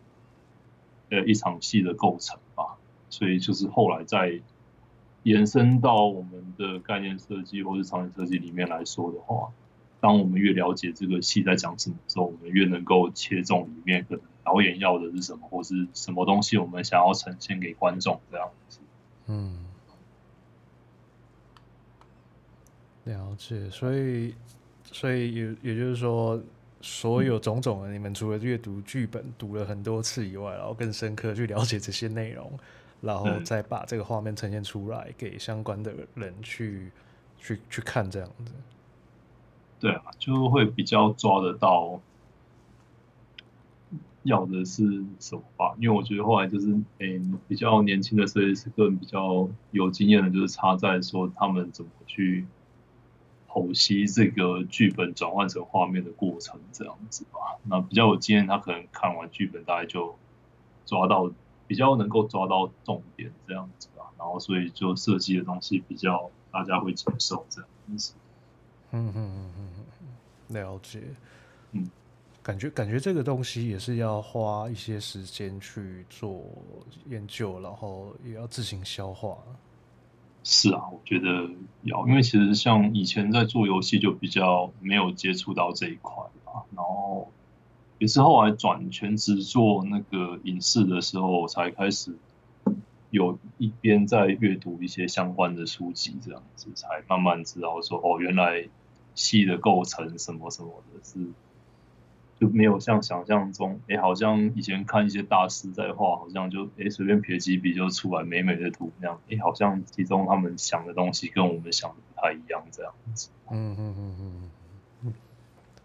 [1.09, 2.75] 呃，一场戏的构成吧。
[3.09, 4.41] 所以就是后来在
[5.25, 9.51] 延伸到我们的概念设计或者场景设计里面来说的话，
[9.99, 18.79] 当我们越了解这个戏在讲什么时候，我们越能够切中里面可能导演要的是什么，或是什么东西我们想要呈现给观众这样子。
[19.25, 19.65] 嗯，
[23.05, 23.67] 了解。
[23.71, 24.35] 所以，
[24.91, 26.39] 所以也也就是说，
[26.81, 32.51] 所有种种的，你们除了阅读剧本读了很多次以外，然后更深刻去了解这些内容。
[33.05, 36.91] 然后再把这个画面呈现出来，给相关的人去
[37.37, 38.51] 去去看，这样子。
[39.79, 42.01] 对啊，就会比较抓得到
[44.23, 44.81] 要的是
[45.19, 45.75] 什么吧。
[45.77, 52.47] 因为我觉得后来就是，诶，比较年轻的设计师更比较有经验的，就是差在说他们怎么去
[53.47, 57.59] 剖析这个剧本转换成画面的过程这样子吧。
[57.63, 60.17] 那比较有经验，他可能看完剧本大概就
[60.87, 61.31] 抓到。
[61.67, 68.13] 比较能够抓到重点这样子吧，然后所以就设计的东西比较大家会接受这样子。
[68.91, 71.01] 嗯嗯嗯嗯嗯，了解。
[71.71, 71.89] 嗯，
[72.43, 76.43] 感觉感觉这个东西也是要花一些时间去做
[77.07, 79.37] 研究，然后也要自行消化。
[80.43, 81.49] 是啊，我觉得
[81.81, 87.31] 要，因为其实像以前在做游戏就比较没有接触到这一块吧，然后。
[87.97, 92.13] 也是后来转全职做那个影视的时候，我才开始
[93.09, 98.67] 有一边在阅读一些相关的书籍，这样子才慢慢知道说哦，原来
[99.13, 101.19] 戏的构成什么什么的，是
[102.37, 113.29] 就没有像想象中，哎，好像以前看一些大师在画，好像就哎随便撇几笔就出来美美的图那样，哎，好像其中他们想的东西跟我们想的不太一样，这样子。
[113.49, 114.51] 嗯嗯嗯嗯。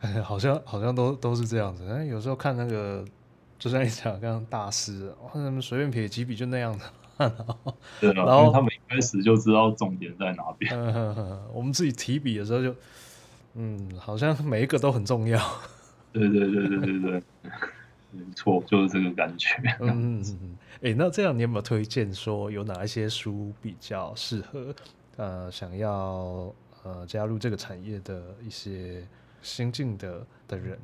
[0.24, 3.04] 好像好像都都是这样子，但有时候看那个，
[3.58, 6.86] 就像你讲刚刚大师，他们随便撇几笔就那样子，
[7.18, 10.74] 然后， 对啊，然后他们一开始就知道重点在哪边。
[11.52, 12.74] 我们自己提笔的时候就，
[13.54, 15.38] 嗯，好像每一个都很重要。
[16.12, 17.22] 对对对对对对，
[18.10, 19.48] 没错，就是这个感觉。
[19.80, 24.74] 嗯嗯哎，那这样你有没有推荐说有哪一些书比较适合
[25.16, 26.50] 呃想要
[26.84, 29.06] 呃加入这个产业的一些？
[29.42, 30.78] 新进的的人，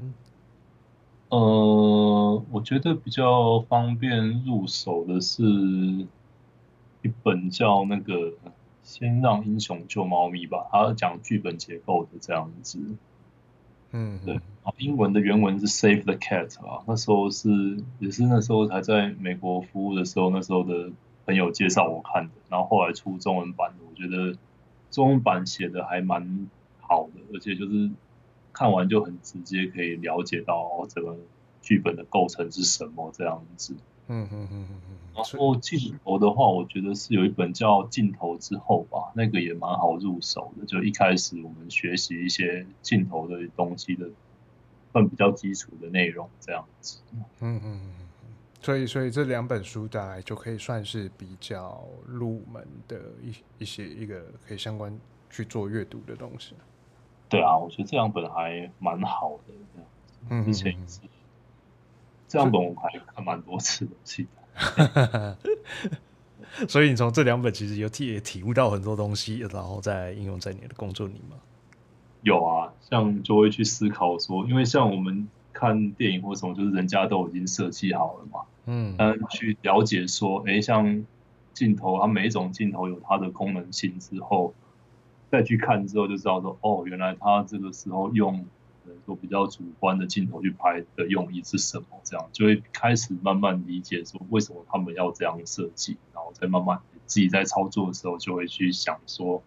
[1.28, 8.14] 呃，我觉得比较方便入手的是一本叫那个
[8.82, 12.78] 《先让英雄救猫咪》吧，它讲剧本结构的这样子。
[13.90, 14.40] 嗯，对，
[14.78, 17.50] 英文的原文是 Save the Cat 啊，那时候是
[17.98, 20.90] 也是那时候还在美国服务的时候，那时候的
[21.26, 24.38] 朋友介绍我看的，然后后来出中文版的，我觉得
[24.90, 26.48] 中文版写的还蛮
[26.80, 27.90] 好的，而且就是。
[28.56, 31.14] 看完就很直接，可以了解到这个
[31.60, 33.74] 剧本的构成是什么这样子。
[34.08, 34.96] 嗯嗯嗯嗯嗯。
[35.14, 40.64] 然后镜头的话，我觉得是有一本叫《镜头之后》吧，那个也蛮好入手的。
[40.64, 44.08] 就一开始我们学习一些镜头的东西的，
[44.92, 46.98] 算比较基础的内容这样子。
[47.12, 48.06] 嗯嗯嗯嗯。
[48.62, 54.98] 所以所以这两本书大概就可以算是比较入门的一一些一个可以相关
[55.28, 56.54] 去做阅读的东西。
[57.28, 59.88] 对啊，我觉得这两本还蛮好的，这样。
[60.30, 61.00] 嗯，之前也是，
[62.28, 65.36] 这两本我还看蛮多次的，记得。
[66.68, 71.36] 所以你从这两本其实有体也体悟到很多东西，然后再应用在你的工作里吗？
[72.22, 78.40] 有啊，像就会去思考说，因为像我们看电影或什么，就是人家都已经设计好了嘛。
[78.66, 78.94] 嗯。
[78.96, 81.04] 但，去了解说，哎，像
[81.54, 84.54] 镜头，它每一种镜头有它的功能性之后。
[85.30, 88.46] 再去看之后就知道说，哦，原来他这个时候用，
[89.04, 91.86] 说比较主观的镜头去拍的用意是什么？
[92.04, 99.42] 这样就会开始慢慢理解说，为什么他们要这样设计，然后再慢慢自己在操作的时候就会去想说，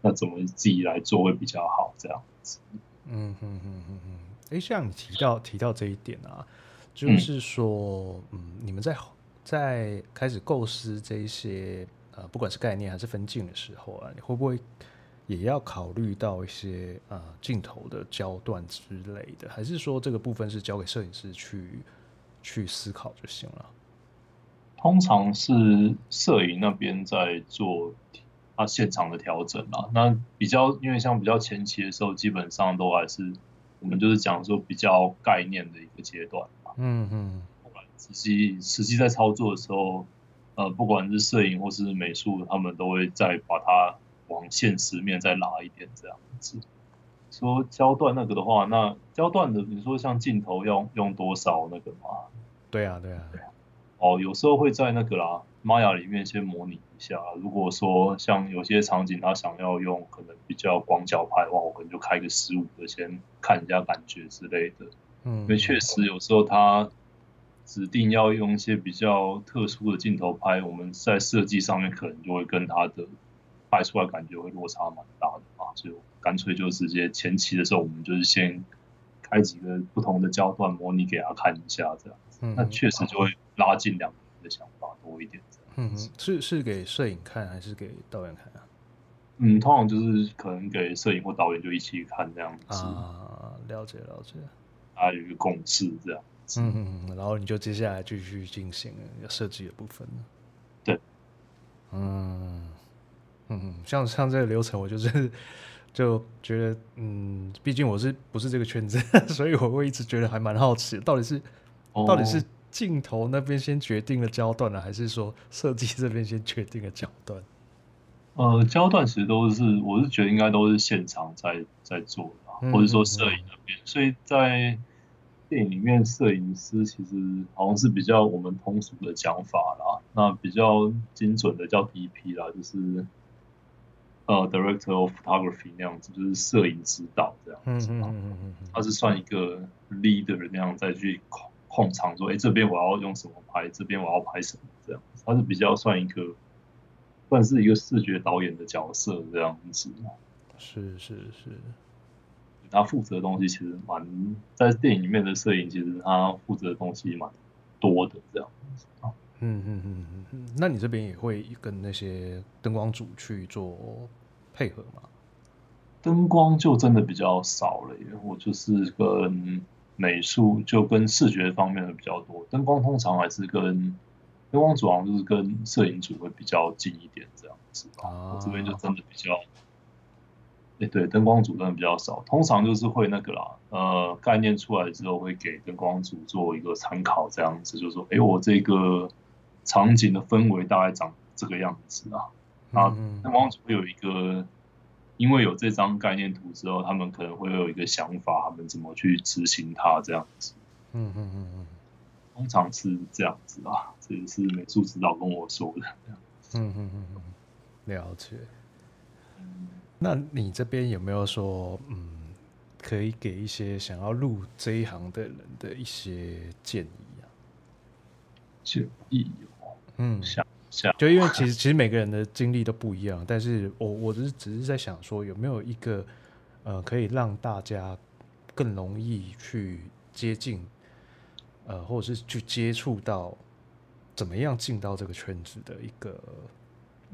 [0.00, 1.94] 那怎么自己来做会比较好？
[1.96, 2.58] 这样子。
[3.06, 4.18] 嗯嗯嗯嗯嗯。
[4.50, 6.44] 哎，像你提到提到这一点啊，
[6.92, 8.96] 就是说，嗯，嗯，你们在
[9.44, 14.58] 在开始构思这一些呃，不管是概念还是分镜的时候啊，你会不会？
[15.32, 18.82] 也要考虑到一些呃镜头的焦段之
[19.14, 21.80] 类的，还是说这个部分是交给摄影师去
[22.42, 23.64] 去思考就行了？
[24.76, 27.94] 通常是摄影那边在做
[28.54, 29.88] 他现场的调整啦。
[29.94, 33.32] 那比较因为像比较前期的时候，基本上都还是
[33.80, 36.72] 我们就是讲说比较概念的一个阶段嘛。
[36.76, 37.42] 嗯嗯。
[37.96, 40.06] 实际实际在操作的时候，
[40.56, 43.96] 呃，不管是摄影或是美术，他们都会再把它。
[44.28, 46.60] 往现实面再拉一点，这样子。
[47.30, 52.28] 说焦段那个的话，那焦段的，你说像镜头要用多少那个吗？
[52.70, 53.22] 对啊，对啊。
[53.32, 53.46] 对啊
[53.98, 57.20] 哦，有时候会在那个啦，Maya 里面先模拟一下。
[57.40, 64.86] 如果说像有些场景他想要用可能比较广角拍的话，我可能就开个十五个先看一下感觉之类的。
[65.22, 66.90] 嗯，因为确实有时候他
[67.64, 73.06] 指定要用一些比较特殊的镜头拍，我们在设计上面可能就会跟他的
[73.72, 78.62] 拍出来感觉会落差蛮大的嘛，所以干脆就直接前期的时候，我们就是先
[79.22, 85.42] 开几个不同的焦段模拟给他看一下，这样子，嗯、那确实就会拉近两个人的想法多一点。
[85.76, 88.60] 嗯，是是给摄影看还是给导演看啊？
[89.38, 94.34] 嗯，通常就是可能给摄影或导演就一起看这样子啊，了解了解。
[94.94, 96.60] 啊有一个共识这样子。
[96.60, 98.92] 嗯嗯，然后你就接下来继续进行
[99.22, 100.24] 要设计的部分了。
[100.84, 101.00] 对，
[101.92, 102.68] 嗯
[103.62, 105.30] 嗯，像像这个流程，我就是
[105.92, 108.98] 就觉得，嗯，毕竟我是不是这个圈子，
[109.28, 111.40] 所以我会一直觉得还蛮好奇，到底是、
[111.92, 117.42] 哦、到底是镜头那边先决定了焦段了，还是说设计这边先决定了焦段？
[118.34, 124.78] 呃，焦段其实都是，我是觉得应该都是现场在在做的，嗯、或者说摄影那边，嗯、所以在。
[125.48, 127.14] 电影里面摄影师其实
[127.52, 133.04] 好像是比较我们通俗的讲法啦，那比较精准的叫 DP 啦，就是
[134.32, 137.90] 呃 Director of Photography 那样子，就是摄影指导这样子。
[137.90, 145.22] 嗯嗯嗯，他是算一个 leader 那样再去控控场，说哎、欸、这边我要用什么拍，这边我要拍什么这样子。
[145.26, 146.34] 他是比较算一个
[147.28, 149.90] 算是一个视觉导演的角色这样子。
[150.58, 151.50] 是是是。
[152.70, 157.28] 他负责的东西其实蛮，在电影里面的摄影，其实他负责的东西蛮
[157.78, 158.86] 多的，这样子。
[159.40, 160.48] 嗯嗯嗯嗯嗯。
[160.56, 163.76] 那你这边也会跟那些灯光组去做
[164.54, 165.02] 配合吗？
[166.02, 169.64] 灯光就真的比较少了耶，我就是跟
[169.96, 172.46] 美术，就跟视觉方面的比较多。
[172.50, 173.96] 灯光通常还是跟
[174.50, 177.88] 灯光组，好像就是跟摄影组会比较近一点，这样子。
[178.02, 178.34] 啊。
[178.34, 179.38] 我这边就真的比较。
[180.78, 189.08] 欸、对，灯光组真的比较少，通常就是会那个啦，呃，概念出来之后会给灯光组做一个参考，这样子就是说，哎、欸，我这个
[189.62, 192.26] 场景的氛围大概长这个样子啊，
[192.72, 192.88] 那
[193.22, 194.44] 灯光组会有一个，
[195.18, 200.54] 因为有这张概念图之后，他们可能会有一个想法，他们怎么去执行它这样子，
[200.92, 201.66] 嗯嗯嗯嗯，
[202.34, 205.86] 通常是这样子啊，这也是美术指导跟我说的，
[206.54, 207.22] 嗯嗯嗯嗯，
[207.84, 208.36] 了解。
[209.98, 212.08] 那你这边有没有说，嗯，
[212.80, 217.28] 可以给一些想要入这一行的人的一些建议啊？
[218.64, 226.04] 建议哦，嗯，想想，就因为其实其实每个人的经历都不一样，但是我我只是只是在想说，有没有一个
[226.64, 227.96] 呃，可以让大家
[228.54, 230.66] 更容易去接近，
[231.66, 233.36] 呃，或者是去接触到
[234.16, 236.18] 怎么样进到这个圈子的一个。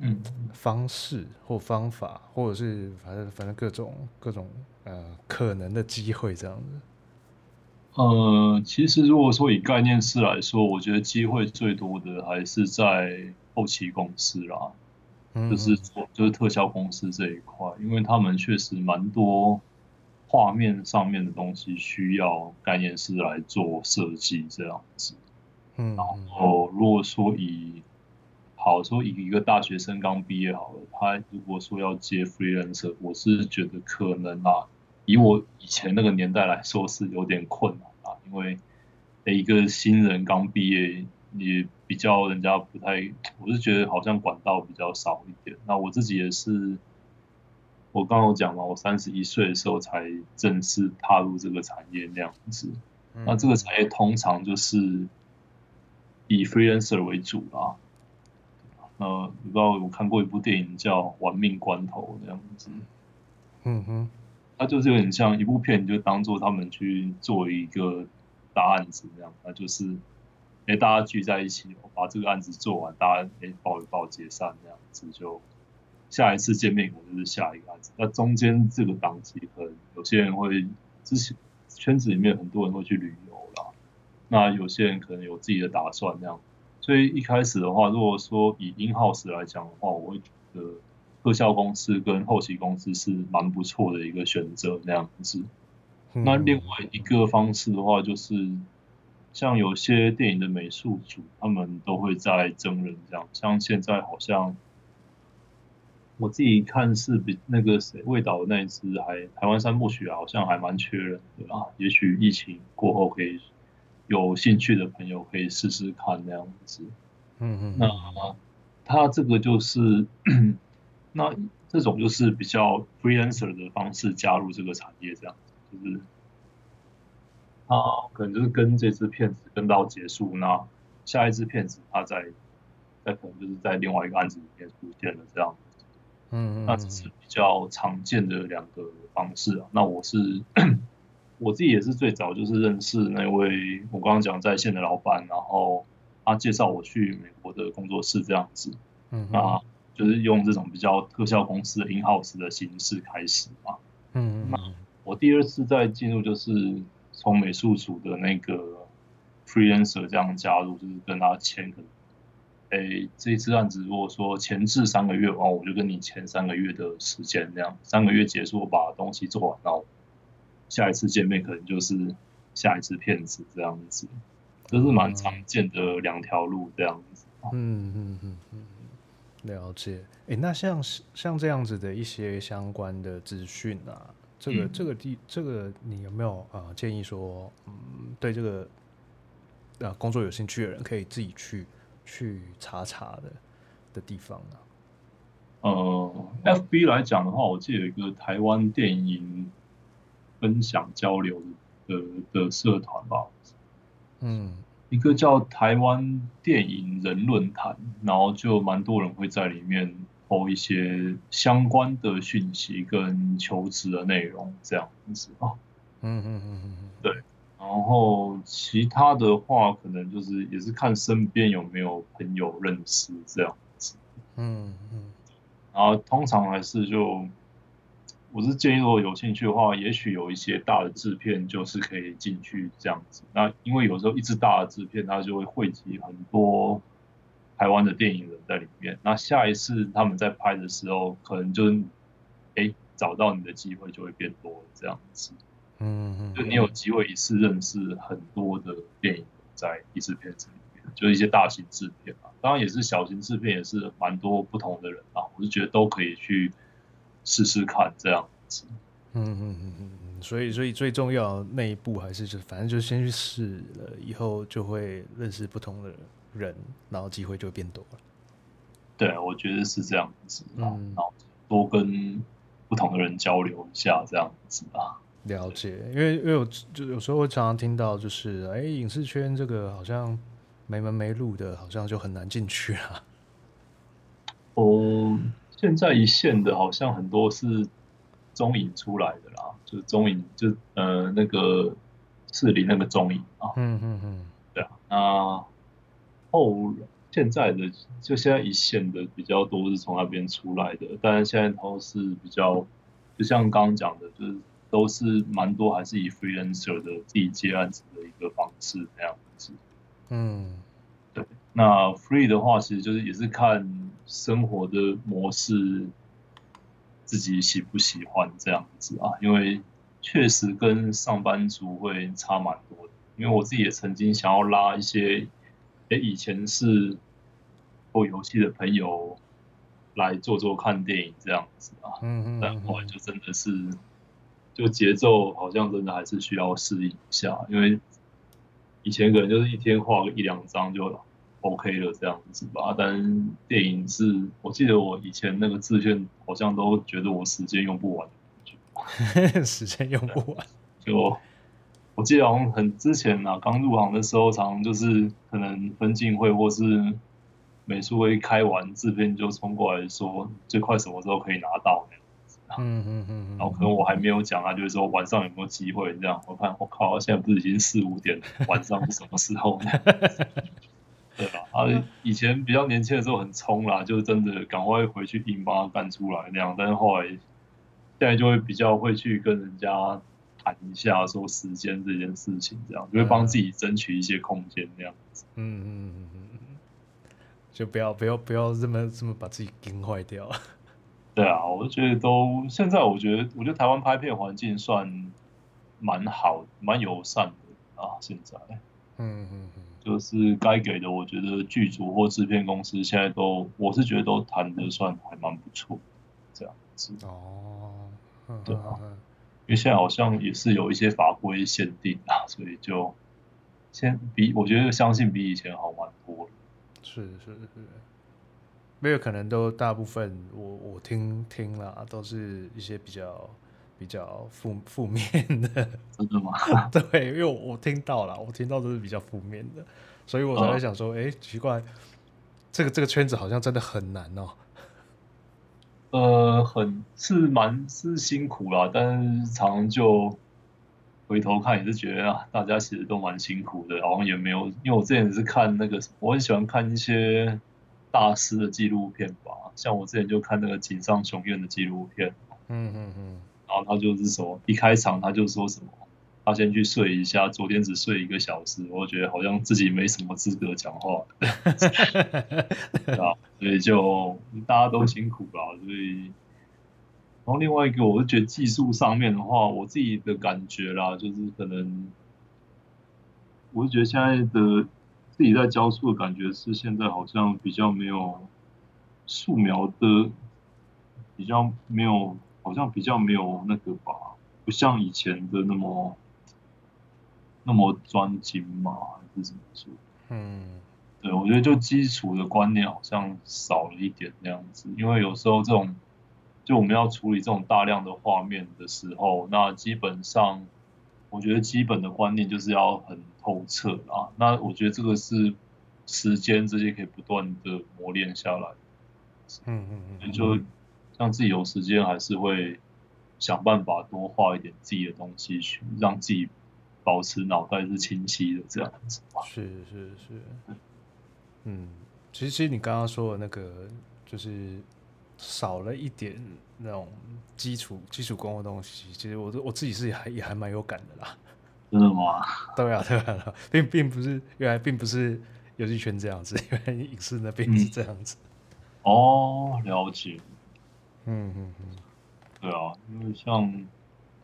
[0.00, 4.48] 嗯，方式或方法，或者是反正反正各种各种
[4.84, 6.80] 呃可能的机会这样子。
[7.98, 14.70] 呃，其实如果说以概念师来说，我觉得机会最多的还是在后期公司啦，
[15.34, 19.60] 嗯、就是做就是特效公司这一块，因为他们确实蛮多
[20.28, 25.14] 画面上面的东西需要概念师来做设计这样子。
[25.74, 27.82] 嗯，然后如果说以
[28.54, 34.66] 好说，以一个大学生刚毕业好了，他如果说要接 freelancer，我是觉得可能啊，
[35.04, 37.87] 以我以前那个年代来说是有点困难啊，
[38.30, 38.58] 因为
[39.24, 41.04] 一个新人刚毕业，
[41.34, 45.56] 也比较人家不太，我是觉得好像管道比较少一点。
[45.66, 46.76] 那我自己也是，
[47.92, 52.70] 我刚刚有讲嘛，我三十一岁的时候才正式踏入这个产业那样子。
[53.26, 55.06] 那这个产业通常就是
[56.28, 57.74] 以 freelancer 为主啦。
[58.98, 62.70] 呃，你不知道我看过一部电影叫《玩命关头》那样子，
[63.62, 64.10] 嗯哼，
[64.56, 68.06] 它就是有点像一部片，你就当做他们去做一个
[68.58, 69.96] 大案子这样，那就是，
[70.66, 75.40] 哎、大家聚在一起，把这个案子做完，大家哎抱一抱解散这样子，就
[76.10, 77.92] 下一次见面可能就是下一个案子。
[77.96, 80.66] 那中间这个档期，可能有些人会
[81.04, 81.36] 之前
[81.68, 83.70] 圈子里面很多人会去旅游啦，
[84.26, 86.40] 那有些人可能有自己的打算那样。
[86.80, 90.62] 所以一开始的话，如果说以 in house 来讲的话，我会觉得
[91.22, 95.44] 特效公司跟后期公司是蛮不错的一个选择那样子。
[96.12, 98.50] 那另外一个方式的话，就是
[99.32, 103.28] 像有些电影的美术组，他们都会在征人这样。
[103.32, 104.56] 像现在好像
[106.16, 111.66] 我自己看是比那个谁魏导那一支还台湾三部曲啊，好像还蛮缺人的啊。
[111.76, 113.40] 也许疫情过后可以。
[114.08, 116.82] 有兴趣的朋友可以试试看那样子。
[117.40, 117.90] 嗯嗯，那
[118.86, 120.06] 他这个就是，
[121.12, 121.30] 那
[121.68, 126.00] 这种就是比较 freelancer 的方式加入这个产业，这样子就是，
[127.66, 127.76] 他
[128.12, 130.60] 可能就是跟这只骗子跟到结束，那
[131.04, 132.26] 下一只骗子他在，
[133.04, 135.84] 在可能就是在另外一个案子里面出现了这样子。
[136.30, 139.66] 嗯嗯，那只是比较常见的两个方式啊。
[139.72, 140.42] 那我是
[141.38, 145.84] 我自己也是最早就是认识那位我刚刚讲在线的老板，然后。
[146.24, 148.70] 他介绍我去美国的工作室这样子，
[149.08, 149.58] 嗯，那
[149.94, 153.78] 就是用这种比较特效公司的 in house 的形式开始嘛，
[154.12, 154.58] 嗯嗯，那
[155.08, 156.52] 我第二次再进入就是
[157.12, 158.86] 从美术组的那个
[159.46, 169.86] freelancer 这样加入，就是跟他签，可能，哎，这一次案子如果说前置三个月哦，我就跟你签三个月的时间，这样三个月结束我把东西做完，然后
[170.68, 172.14] 下一次见面可能就是
[172.54, 174.06] 下一次片子这样子。
[174.66, 177.24] 这是蛮常见的两条路这样子。
[177.54, 178.60] 嗯嗯嗯嗯，
[179.44, 180.04] 了解。
[180.26, 180.82] 哎，那像
[181.14, 187.72] 像这样子的一些相关的资讯啊，这个、嗯、这个地这个你有没有啊、呃、建议说，嗯，
[188.20, 188.68] 对这个
[189.78, 191.66] 呃工作有兴趣的人可以自己去
[192.04, 193.32] 去查查的
[193.94, 194.56] 的地方呢？
[195.60, 199.50] 呃，FB 来讲的话，我记得有一个台湾电影
[200.38, 201.42] 分享交流
[201.88, 201.96] 的
[202.32, 203.26] 的，的社团吧。
[204.20, 204.56] 嗯，
[204.88, 209.92] 一个叫台湾电影人论坛，然后就蛮多人会在里面
[210.28, 215.50] po 一些相关的讯息跟求职的内容，这样子啊。
[216.02, 217.12] 嗯嗯嗯嗯，对。
[217.58, 223.96] 然后其他的话，可能就是也是看身边有没有朋友认识这样子。
[224.36, 225.04] 嗯嗯。
[225.72, 227.26] 然后通常还是就。
[228.30, 233.22] 我是建议，如果有兴趣的话，也许有一些大的制片就是可以进去这样子。
[233.32, 236.78] 那因为有时候一支大的制片，它就会汇集很多
[237.58, 238.98] 台湾的电影人在里面。
[239.02, 241.72] 那下一次他们在拍的时候，可能就
[242.54, 245.32] 哎、欸、找到你的机会就会变多了这样子。
[245.78, 255.22] 嗯嗯，就你有机会一次认识很多的电影在一次片子里面，就是一些大型制片啊，当然也是小型制片，也是蛮多不同的人啊。
[255.36, 256.52] 我是觉得都可以去。
[257.24, 258.64] 试试看这样子，
[259.12, 265.98] 嗯嗯嗯嗯嗯，所以所以最重要那一步还是就反正就先去试了，以后就会认识不同的人，
[266.90, 267.98] 然后机会就会变多了。
[268.96, 271.12] 对，我觉得是这样子，嗯，然后
[271.48, 272.22] 多跟
[272.68, 274.98] 不同的人交流一下这样子啊。
[275.24, 280.18] 了解，因为因为我就有时候我常常听到就是，哎，影视圈这个好像
[280.66, 283.02] 没门没路的，好像就很难进去啊。
[284.54, 285.18] 哦。
[285.60, 287.66] 现在一线的，好像很多是
[288.32, 291.74] 中影出来的啦，就是中影，就呃那个
[292.30, 295.44] 士林那个中影啊，嗯嗯嗯，对啊，那
[296.30, 296.74] 后
[297.10, 297.70] 现在的
[298.00, 302.66] 就现在一线的比较多是从那边出来的，但是现在都是比较，
[303.16, 304.36] 就像刚刚讲的，就是
[304.70, 309.52] 都是蛮多还是以 freelancer 的自己接案子的一个方式那样子，
[310.10, 310.56] 嗯，
[311.14, 313.88] 对，那 free 的话，其实就是也是看。
[314.10, 315.86] 生活的模式，
[317.04, 319.12] 自己喜不喜欢这样子啊？
[319.20, 319.60] 因为
[320.00, 322.92] 确实跟上班族会差蛮多的。
[323.18, 325.26] 因为我自己也曾经想要拉一些，
[325.90, 326.96] 哎，以前是
[327.92, 329.16] 做游戏的朋友
[329.94, 331.98] 来做做看电影这样子啊。
[332.02, 332.40] 嗯嗯。
[332.40, 333.50] 但后来就真的是，
[334.54, 337.78] 就节奏好像真的还是需要适应一下，因为
[338.82, 341.00] 以前可能就是一天画个一两张就。
[341.40, 342.74] OK 了，这样子吧。
[342.76, 348.08] 但电影是我记得我以前那个自线，好像都觉得我时间用不完。
[349.46, 350.44] 时间用不完，
[350.80, 351.16] 就
[351.98, 356.94] 我记得好像很之前啊，刚入行的时候，常常就是可能分镜会或是
[357.64, 362.38] 美术会开完，制片就冲过来说最快什么时候可以拿到那样子。
[362.56, 363.36] 嗯嗯嗯。
[363.36, 366.22] 然后可能我还没有讲啊，就是说晚上有没有机会这样。
[366.28, 369.70] 我看我靠，现在不是已经四五点了，晚上是什么时候呢？
[371.18, 371.66] 对吧，啊，
[372.04, 376.54] 以前比较年轻的时候很冲啦，就真的赶快回去硬把它干出来那样。
[376.56, 377.18] 但是后来现
[377.98, 380.00] 在就会比较会去跟人家
[380.52, 385.24] 谈一下说时间这件事情，这样就会帮自己争取一些空间那样子。
[385.36, 386.56] 嗯嗯嗯嗯，
[387.52, 390.28] 就不要不要不要这么这么把自己给坏掉。
[391.14, 395.12] 对啊，我就觉得都现在我觉得我觉得台湾拍片环境算
[395.80, 398.38] 蛮好蛮友善的啊，现在。
[398.98, 399.62] 嗯嗯嗯。
[399.80, 405.78] 就是该给的，我觉得剧组或制片公司现在都，我是觉得都谈的算还蛮不错，
[406.34, 406.92] 这样子。
[407.04, 407.88] 哦，
[408.44, 408.78] 对啊，
[409.48, 412.94] 因为现在好像也是有一些法规限定啊，所以就
[413.72, 416.30] 先比我觉得相信比以前好玩多了。
[416.82, 417.48] 是是是，
[418.78, 423.28] 没有可能都大部分我我听听了都是一些比较
[423.78, 425.02] 比较负负面
[425.40, 425.66] 的。
[425.96, 426.32] 真的吗？
[426.68, 429.64] 对，因为我，我听到了，我听到都是比较负面的，
[430.06, 431.62] 所以我才在想说，哎、嗯，奇怪，
[432.52, 434.28] 这个这个圈子好像真的很难哦。
[435.90, 440.18] 呃，很是蛮是辛苦啦，但是常常就
[441.06, 447.40] 回头看也是觉得啊，大家其实都蛮辛苦的，好像也没有，因为我之前是看那个，我很喜欢看一些
[447.90, 452.14] 大师的纪录片吧，像我之前就看那个井上雄彦的纪录片，
[452.48, 455.68] 嗯嗯嗯，然后他就是说一开场他就说什么。
[456.28, 461.06] 他先去睡一下，昨天只睡一个小时，我觉得好像自己没什么资格讲话，
[462.84, 466.02] 对啊，所以就大家都辛苦了，所以，
[467.24, 471.90] 然后另外一个，我是觉得技术上面的话，我自己的感觉啦，就是可能，
[473.54, 474.68] 我是觉得现在的
[475.12, 478.20] 自己在教书的感觉是现在好像比较没有
[479.06, 480.10] 素描的，
[481.16, 483.94] 比较没有，好像比较没有那个吧，
[484.44, 485.96] 不像以前的那么。
[487.48, 488.76] 那么专精吗？
[488.92, 489.72] 还是怎么说？
[490.10, 490.60] 嗯，
[491.00, 495.74] 对，我觉得就基础的观念好像少了一点那样子，因为有时候这种，
[496.44, 500.46] 就我们要处理这种大量的画面的时候，那基本上，
[501.08, 504.12] 我觉得基本的观念就是要很透彻啊。
[504.16, 505.32] 那我觉得这个是
[505.86, 508.48] 时间这些可以不断的磨练下来。
[509.46, 510.38] 嗯嗯嗯，就
[510.98, 512.60] 像自己有时间，还是会
[513.18, 516.28] 想办法多画一点自己的东西去让自己。
[516.88, 519.02] 保持脑袋是清晰的，这样子。
[519.26, 520.22] 是是是，
[521.44, 521.68] 嗯，
[522.14, 523.68] 其实其实你刚刚说的那个，
[524.06, 524.58] 就是
[525.18, 526.18] 少了一点
[526.56, 526.88] 那种
[527.36, 528.90] 基础基础功的东西。
[528.94, 531.14] 其实我我自己是还也还蛮有感的啦。
[531.70, 532.24] 真的吗？
[532.56, 535.20] 对啊，对啊，并并不是原来并不是
[535.56, 538.16] 游戏圈这样子， 原来影视那边是这样子。
[538.24, 538.90] 嗯。
[538.90, 540.18] 哦，了解。
[541.04, 541.76] 嗯嗯嗯，
[542.40, 543.66] 对啊，因为像。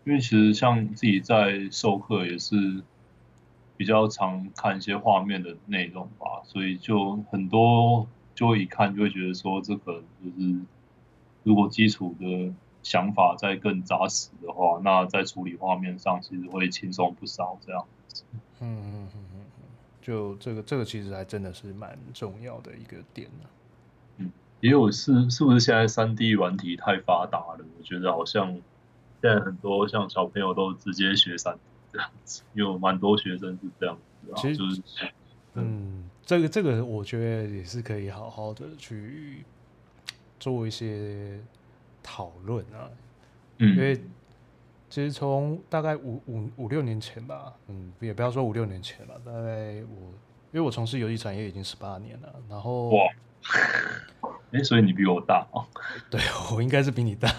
[0.05, 2.83] 因为其实像自己在授课也是
[3.77, 10.61] 比较常看一些画面的内容吧，所以就很多就会一看就会觉得说，这个就是
[11.43, 12.53] 如果基础的
[12.83, 18.25] 想法再更扎实的话，那在处理画面上其实会轻松不少这样子。
[18.61, 19.41] 嗯嗯嗯嗯，
[20.03, 23.49] 就这个这个其实还真的是蛮重要的一个点呢。
[24.19, 27.65] 嗯，也有是是不是现在三 D 软体太发达了？
[27.79, 28.61] 我觉得好像。
[29.25, 31.59] 现在很多像小朋友都直接学三
[31.91, 34.83] 这样子，有蛮多学生是这样子实就是，
[35.55, 39.43] 嗯，这个这个我觉得也是可以好好的去
[40.39, 41.41] 做一些
[42.03, 42.91] 讨论啊。
[43.57, 43.97] 嗯，因为
[44.91, 50.13] 其实从大概五五五六年前吧，嗯，也不要说五六年前了，大概我
[50.53, 52.99] 因为我从事游戏产业已经十八年了，然后哇，
[54.53, 55.65] 哎，所以你比我大哦？
[56.11, 56.21] 对，
[56.55, 57.35] 我应该是比你大。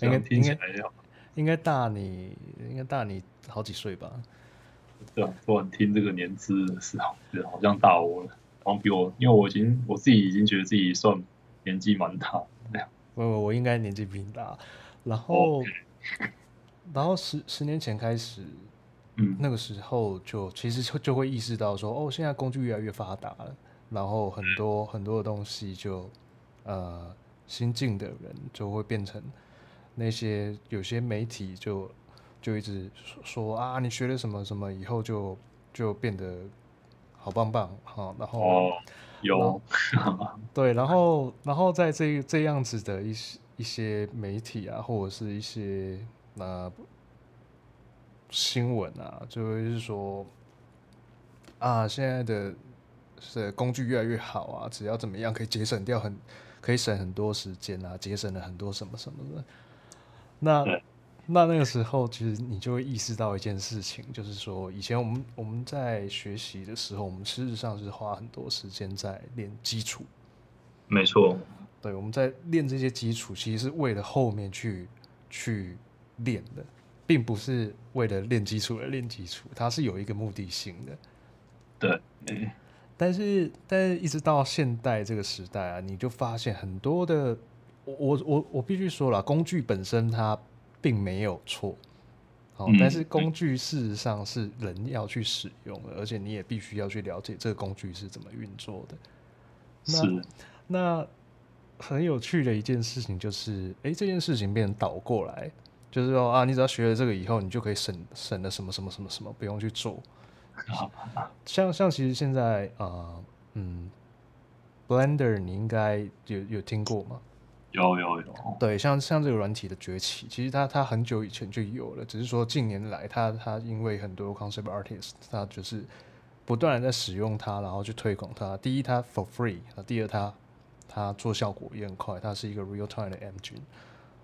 [0.00, 0.58] 应该应该
[1.34, 2.36] 应该大你
[2.68, 4.10] 应该大你好几岁吧？
[5.14, 8.30] 对啊，突然听这个年资的时候，觉得好像大我了，
[8.64, 11.22] 好像比我，因为我已经我自己已经觉得自己算
[11.64, 12.88] 年纪蛮大那样。
[13.14, 14.58] 我我我应该年纪比你大，
[15.04, 15.62] 然后.
[16.92, 18.42] 然后十十年前开始，
[19.14, 23.56] 嗯，那个时候就其实就就会意识到说，哦，现在工具越来越发达了，
[23.88, 26.10] 然后很多、嗯、很多的东西就
[26.64, 27.14] 呃
[27.46, 29.22] 新进的人就会变成。
[29.94, 31.90] 那些有些媒体就
[32.40, 35.36] 就一直说，说啊，你学了什么什么以后就
[35.72, 36.36] 就变得
[37.16, 38.70] 好棒棒哈，然后、哦、
[39.20, 39.60] 有
[40.54, 45.98] 对，然后然后在这这样子的一些一些媒体啊，或者是一些
[46.38, 46.72] 呃
[48.30, 50.26] 新闻啊，就会是说
[51.58, 52.54] 啊，现在的
[53.20, 56.16] 是工具越来越好啊，只要怎么样可以节省掉很
[56.60, 59.44] 可以省很多时间啊，节省了很多什么什么的。
[60.44, 60.64] 那
[61.26, 70.02] 那那个时候，其实你就会意识到一件事情，就是说，以前我们我们在学习的时候，我们事实上是花很多时间在练基础。
[70.88, 71.38] 没错，
[71.80, 74.88] 对，我们在练这些基础，其实是为了后面去
[75.30, 75.76] 去
[76.16, 76.64] 练的，
[77.06, 80.98] 并不是为了练基础而练基础，它是有一个目的性的。
[81.78, 82.00] 对，
[82.32, 82.50] 嗯，
[82.96, 87.38] 但是但是一直到现代这个时代啊，你就发现很多的。
[87.84, 90.38] 我我我必须说了，工具本身它
[90.80, 91.76] 并没有错，
[92.54, 98.96] 好，但是工具事实上是人要去使用的，而且你也必须要去了解这个工具是怎么运作的。
[99.84, 100.22] 那
[100.68, 101.06] 那
[101.78, 105.50] 很有趣的一件事情就是，哎、欸，这件事情变成倒过来，
[105.90, 110.00] 就是说啊，你只要学了这个以后，你就可以省省了什么什么什么什么，不用去做。
[111.44, 113.90] 像像其实现在啊、呃，嗯
[114.86, 117.20] ，Blender 你应该有有听过吗？
[117.72, 118.34] 有有有。
[118.58, 125.84] 对，像像这个软体的崛起，其实它它很久以前就有了，只是说近年来它它因为很多 concept artist，它就是
[126.44, 128.56] 不断的在使用它，然后去推广它。
[128.58, 130.34] 第一，它 for free；第二，它
[130.88, 133.60] 它做效果也很快，它是一个 real time 的 engine。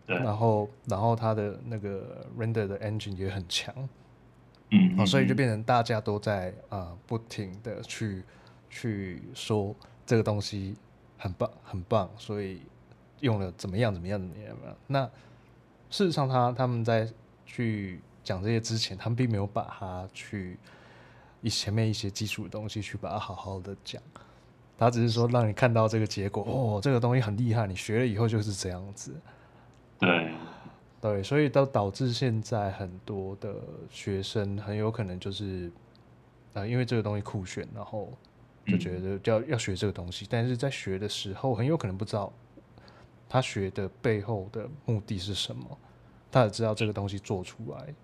[0.06, 0.16] 对。
[0.16, 3.74] 然后然后它的那个 render 的 engine 也很强。
[4.70, 8.22] 嗯，嗯，嗯，所以就变成大家都在啊、呃，不停的去
[8.68, 10.76] 去说这个东西
[11.16, 12.60] 很棒很棒，所以
[13.20, 14.76] 用了怎么样怎么样怎么样。
[14.86, 15.04] 那
[15.90, 17.08] 事实上他，他他们在
[17.46, 20.58] 去讲这些之前，他们并没有把它去
[21.40, 24.02] 以前面一些基础的东西去把它好好的讲，
[24.76, 29.14] 他只是说让你看到这个结果，哦，这个东西很厉害，你学了以后就是这样子。
[29.98, 30.32] 对。
[31.00, 33.54] 对，所以都导致现在很多的
[33.88, 35.68] 学生很有可能就是，
[36.54, 38.12] 啊、呃，因为这个东西酷炫，然后
[38.66, 42.32] 就觉得要要学这个东西，但是在学的时候很有可能不知道
[43.28, 45.78] 他学的背后的目的是什么，
[46.30, 47.94] 他也知道这个东西做出来。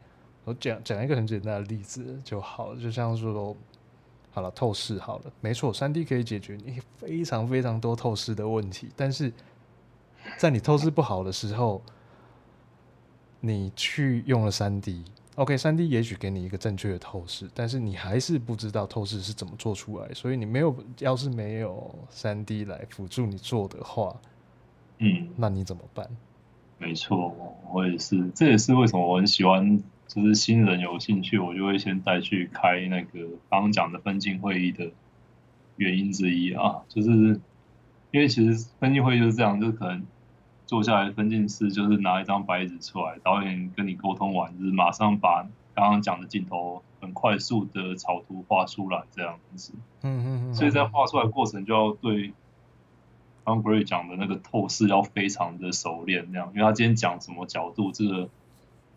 [0.45, 3.57] 我讲讲一个很简单的例子就好了，就像说，
[4.31, 9.33] 好了，透视好了，没错，三 D 可以解决你非常非常多透视的问题，但是
[10.39, 11.83] 在你透视不好的时候。
[13.47, 24.19] 你去用了三 D，OK，三 D 也许给你一个正确的透视，但是你还是不知道透视是怎么做出来，所以你没有，要是没有三 D 来辅助你做的话，
[24.99, 26.09] 嗯，那你怎么办？
[26.79, 27.35] 没错，
[27.73, 34.91] 我也是，这也是为什么我很喜欢，就是新人有兴趣，我就会先带去开那个刚刚讲的分镜会议的
[35.77, 37.11] 原因之一啊，就是
[38.11, 40.05] 因为其实分镜会议就是这样，就是可能。
[40.67, 49.75] 坐下来，分镜师就是拿一张白纸出来，导演跟你沟通完，就是马上把刚刚讲的镜头很快速的草图画出来，这样子。
[50.01, 50.55] 嗯嗯嗯。
[50.55, 52.33] 所以在画出来的过程，就要对
[53.45, 58.29] 刚 grey 讲的那个透视要非常的熟练，那样，因为他今天讲什么角度，这个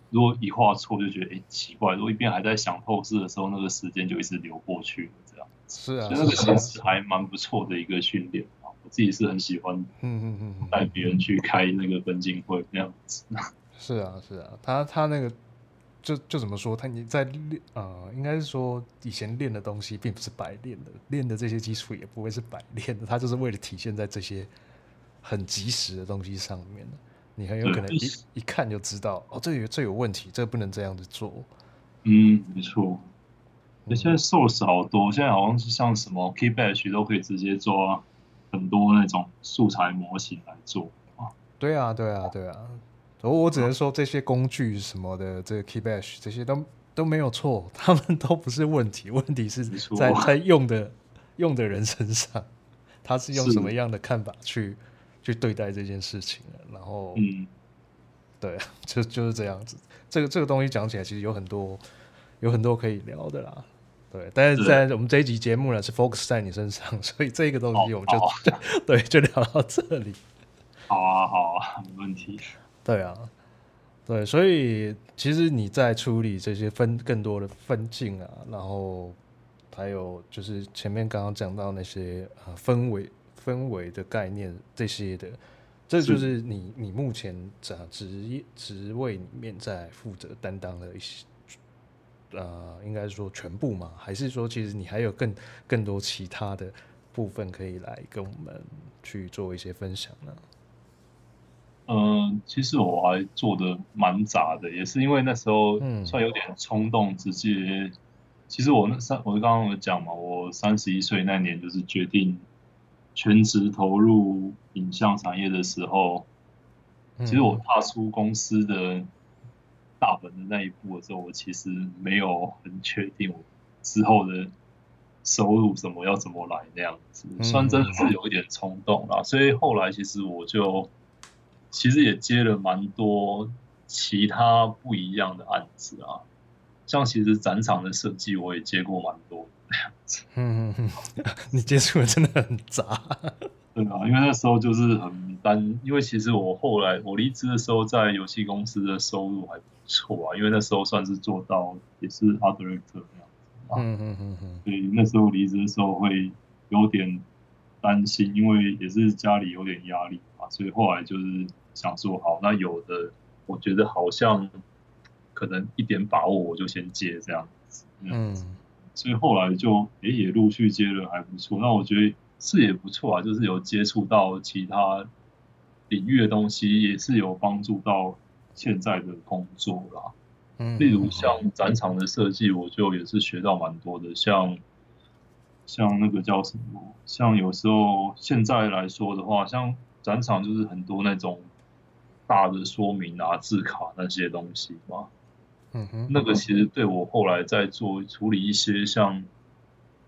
[0.10, 1.96] 如果一画错，就觉得哎、欸、奇怪。
[1.96, 5.48] 如果一边还在想透视的时候，那个时间就一直流过去了，这样。
[5.68, 6.08] 是啊。
[6.08, 8.90] 所以那个其实还蛮不错的一个训练啊，我。
[8.90, 13.26] 自己是很喜欢，嗯嗯嗯，带别人去开那个分镜会那样子。
[13.78, 15.30] 是啊，是啊，他他那个
[16.02, 16.76] 就就怎么说？
[16.76, 24.48] 他你在练呃，应该是说以前练的东西并不是白练的，练的这些基础也不会是白练的，他就是为了体现在这些
[25.22, 26.88] 很及时的东西上面。
[27.36, 28.00] 你很有可能一
[28.34, 31.32] 一看就知道，哦，这有这有问题，这个不能这样子做。
[32.04, 33.00] 嗯，没错。
[33.86, 38.04] 那现在 source 好多，现在好像是像什么 k e y b a c h 都可以直接做啊。
[38.50, 41.28] 很多那种素材模型来做啊，
[41.60, 42.56] 对啊，对啊，对啊。
[43.22, 46.64] 我我只能说这些工具什么的，这个 Keybash 这些都
[46.94, 49.66] 都没有错，他们都不是问题，问题是
[49.98, 50.92] 在在用的
[51.38, 52.44] 用的人身上，
[53.04, 54.76] 他是用什么样的看法去
[55.24, 56.42] 去对待这件事情，
[56.72, 57.48] 然后，嗯，
[58.40, 59.76] 对， 就就是这样子。
[60.10, 61.78] 这个这个东西讲起来，其实有很多
[62.40, 63.64] 有很多可以聊的啦。
[64.10, 68.20] 对，但是在我们这一集节目呢，是 focus 在你身上，所以这个东西我们就、
[68.88, 70.14] 对，就聊到这里。
[70.88, 72.40] 好啊，好啊，没问题。
[72.88, 73.30] 对啊，
[74.06, 79.14] 对，所以其实你在处理这些分更多的分镜啊，然后
[79.76, 83.12] 还有就是前面刚刚讲到那些呃氛围
[83.44, 85.28] 氛围的概念这些的，
[85.86, 91.26] 这就是你你目前在职业职位里面在负责担当的一些。
[92.32, 93.94] 呃，应该说全部吗？
[93.98, 95.36] 还是说其实你还有更
[95.66, 96.72] 更多其他的
[97.14, 98.62] 部分可以来跟我们
[99.04, 100.36] 去做一些分享呢？
[101.88, 107.92] 嗯、呃，其实我还做的蛮杂的，也是因为那时候算有点冲动，直接、嗯。
[108.48, 112.40] 其实我那三，我刚刚有讲嘛，我三十一岁那年就是决定
[113.16, 116.26] 全职投入影像产业的时候，
[117.20, 119.04] 其实我踏出公司的。
[120.00, 123.40] 大门的那一步的时候，我其实没有很确定我
[123.82, 124.48] 之后的
[125.24, 129.24] 收入什么要怎么来那样子，算真的是有一点冲动啦。
[129.24, 130.88] 所以后来其实我就
[131.78, 133.50] 其实也接了蛮多
[133.86, 136.26] 其他不一样的案子啊，
[136.86, 140.24] 像其实展场的设计我也接过蛮多那样子。
[140.36, 140.74] 嗯
[141.52, 143.02] 你接触的真的很杂。
[143.76, 149.64] 对啊，因为那时候就是很单，因为其实我后来我离职的时候，在游戏公司的收入还不。
[149.90, 156.30] 错啊，因为那时候算是做到也是 art director 那样子啊，嗯嗯嗯嗯，所以那时候离职的时候会
[156.68, 157.22] 有点
[157.80, 161.48] 担心，因为也是家里有点压力嘛，所以后来就是
[161.78, 163.12] 想说，好，那有的
[163.46, 164.50] 我觉得好像
[165.36, 167.86] 可能一点把握，我就先接这样子。
[168.02, 168.36] 嗯，
[168.96, 171.60] 所以后来就诶、欸、也陆续接了还不错。
[171.60, 175.08] 那我觉得是也不错啊，就是有接触到其他
[175.90, 178.18] 领域的东西，也是有帮助到
[178.56, 180.02] 现在的工作啦。
[180.58, 184.16] 嗯，例如像展场的设计，我就也是学到蛮多的。
[184.16, 184.58] 像
[185.68, 186.96] 像那个叫什么？
[187.06, 191.40] 像有时候现在来说的话，像展场就是很多那种。
[192.28, 195.08] 大的说明啊，字卡那些东西嘛，
[195.72, 199.24] 嗯哼，那个其实对我后来在做处理一些像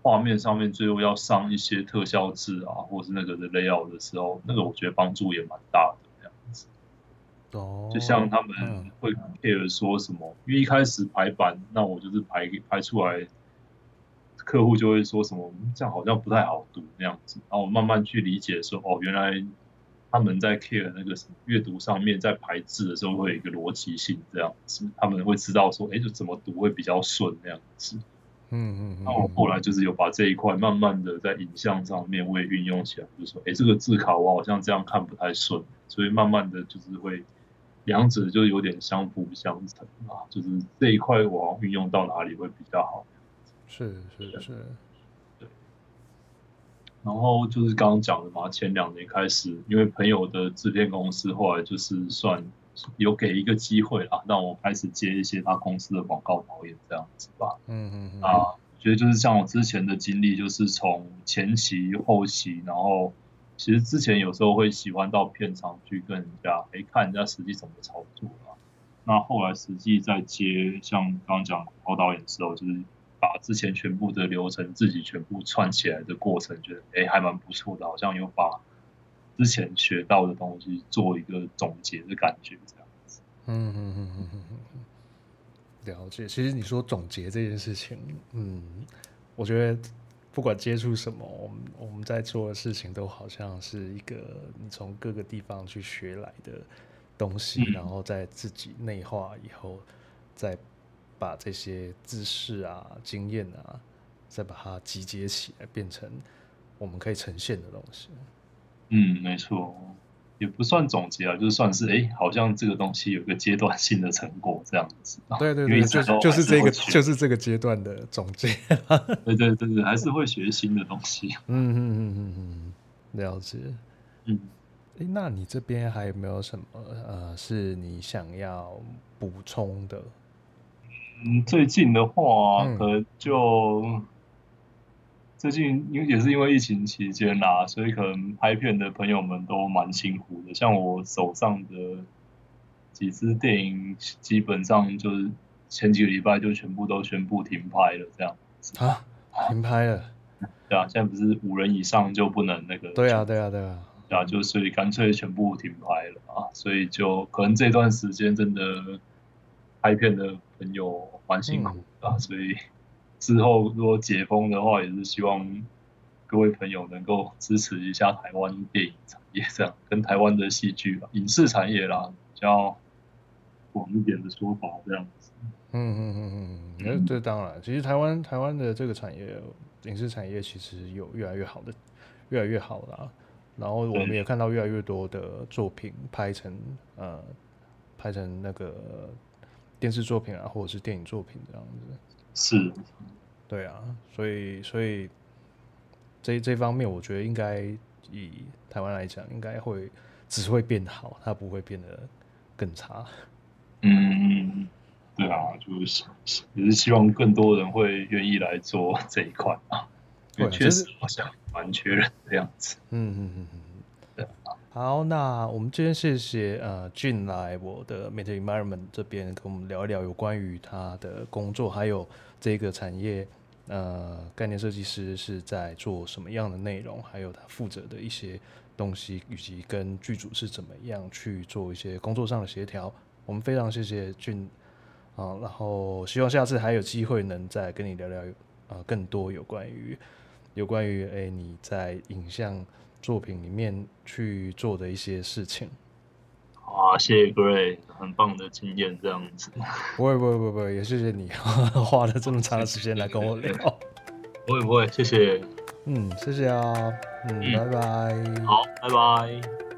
[0.02, 6.66] 画面上面最后要上一些特效字啊，或是那个的 layout 的时候，那个我觉得帮助也蛮大的这样子。
[7.52, 13.26] 哦，就像他们会 care 说什么，因为一开始排版，那我就是排排出来，
[14.36, 19.42] 客户就会说什么这样好像不太好读那样子，然后我慢慢去理解说，哦，原来。
[20.10, 27.96] 他们在 care 那个什么阅读上面，在排字的时候会有一个逻辑性这样子，他们会知道说，哎，就怎么读会比较顺那样子。
[28.50, 29.04] 嗯嗯。
[29.04, 37.22] 那我后来就是有把这一块慢慢的在影像上面我也运用起来，就是说，哎，这个字卡我好像这样看不太顺，所以慢慢的就是会
[37.84, 40.48] 两者就有点相辅相成啊，就是
[40.80, 43.06] 这一块我运用到哪里会比较好。
[43.68, 44.64] 是是是。
[47.02, 52.44] 然后就是刚刚讲的嘛，前两年开始，因为朋友的制片公司后来就是算
[52.98, 57.56] 有给一个机会啦，让我开始接一些他公司的广告导演这样子吧。
[57.68, 58.20] 嗯嗯嗯。
[58.22, 63.14] 啊，我觉得就是像我之前的经历，就是从前期、后期，然后
[63.56, 68.52] 其实之前有时候会喜欢到片场去跟人家哎看人家实际怎么操作啊。
[69.04, 72.82] 那后来实际在接像刚刚讲广告导演的时候，就是。
[73.20, 78.58] 把之前全部的流程自己全部串起来的过程，觉得哎、欸、还蛮不错的，好像有把
[79.36, 83.20] 之前学到的东西做一个总结的感觉，这样子。
[83.46, 84.44] 嗯嗯嗯嗯嗯
[84.74, 86.26] 嗯，了解。
[86.26, 87.98] 其实你说总结这件事情，
[88.32, 88.62] 嗯，
[89.36, 89.78] 我觉得
[90.32, 94.16] 不管接触什么，我们我们在做的事情都好像是一个
[94.58, 96.60] 你从各个地方去学来的
[97.18, 99.78] 东西，嗯、然后在自己内化以后
[100.34, 100.56] 再。
[101.20, 103.78] 把这些知识啊、经验啊，
[104.26, 106.10] 再把它集结起来，变成
[106.78, 108.08] 我们可以呈现的东西。
[108.88, 109.76] 嗯，没错，
[110.38, 115.20] 也不算总结啊，就算是哎、欸，好像这个东西有个阶段性的成果这样子。
[115.38, 118.48] 对对对，就就是这个，就是这个阶段的总结。
[119.22, 121.28] 对对对对，还是会学新的东西。
[121.48, 122.34] 嗯嗯嗯嗯
[123.12, 123.58] 嗯，了解。
[124.24, 124.40] 嗯，
[124.96, 126.64] 哎、欸，那你这边还有没有什么
[127.06, 128.80] 呃，是你想要
[129.18, 130.02] 补充的？
[131.22, 134.06] 嗯，最近的话，可能就、嗯、
[135.36, 140.54] 最近因为也是因为疫情期间啦，所以可能拍片的朋友们都蛮辛苦的。
[140.54, 142.04] 像我手上的
[142.92, 145.30] 几支电影，基本上就是
[145.68, 149.04] 前几个礼拜就全部都宣布停拍了，这样子啊，
[149.48, 150.02] 停拍了。
[150.68, 152.88] 对啊，现在不是五人以上就不能那个？
[152.94, 153.78] 对啊，对啊，对啊。
[154.08, 158.62] 对啊，就所以干脆全部停拍了啊，所以就可能这段时间真的
[159.82, 160.38] 拍片的。
[160.60, 162.54] 朋友蛮辛苦的，嗯、所以
[163.18, 165.64] 之后如果解封的话，也是希望
[166.26, 172.76] 各位朋友能够支持一下台湾电影产业，这样跟台湾的戏剧吧，影视产业啦，比较
[173.72, 175.32] 广一点的说法，这样子。
[175.72, 179.36] 嗯嗯嗯嗯嗯，这当然，其实台湾台湾的这个产业，
[179.84, 181.72] 影视产业其实有越来越好的，
[182.28, 183.10] 越来越好啦。
[183.56, 186.56] 然后我们也看到越来越多的作品拍成
[186.96, 187.22] 呃，
[187.96, 189.10] 拍成那个。
[189.80, 191.66] 电视作品啊，或者是电影作品这样
[192.34, 192.72] 子，是，
[193.48, 193.82] 对啊，
[194.14, 195.08] 所以所以
[196.22, 197.62] 这这方面，我觉得应该
[198.12, 199.90] 以台湾来讲，应该会
[200.28, 201.98] 只会变好，它不会变得
[202.56, 203.04] 更差。
[203.80, 204.68] 嗯，
[205.16, 206.04] 对啊，就是
[206.52, 209.88] 也是希望更多人会愿意来做这一块啊，
[210.36, 212.76] 对，确实好像蛮缺人的样子。
[212.90, 213.60] 嗯嗯嗯嗯。
[214.72, 222.08] 好，那我们今天谢谢呃俊来我的 Meta Environment 这边跟我们聊一聊有关于他的工作，还有
[222.40, 223.26] 这个产业
[223.66, 228.38] 呃概念设计师是在做什么样的内容，还有他负责的一些
[228.76, 232.94] 东西，以及跟剧组是怎么样去做一些工作上的协调。
[233.26, 234.48] 我们非常谢谢俊
[235.16, 238.22] 啊，然后希望下次还有机会能再跟你聊聊
[238.68, 239.98] 啊更多有关于
[240.54, 242.64] 有关于哎你在影像。
[243.00, 245.70] 作品里面去做的一些事情。
[246.54, 249.50] 好啊，谢谢 Gray，很棒的经验，这样子。
[249.96, 251.28] 不会不会不会，也谢谢你
[251.74, 253.52] 花了这么长的时间来跟我聊。
[254.46, 255.40] 不会不会，谢谢。
[255.86, 256.72] 嗯，谢谢啊。
[257.28, 258.44] 嗯，嗯拜拜。
[258.44, 259.69] 好，拜拜。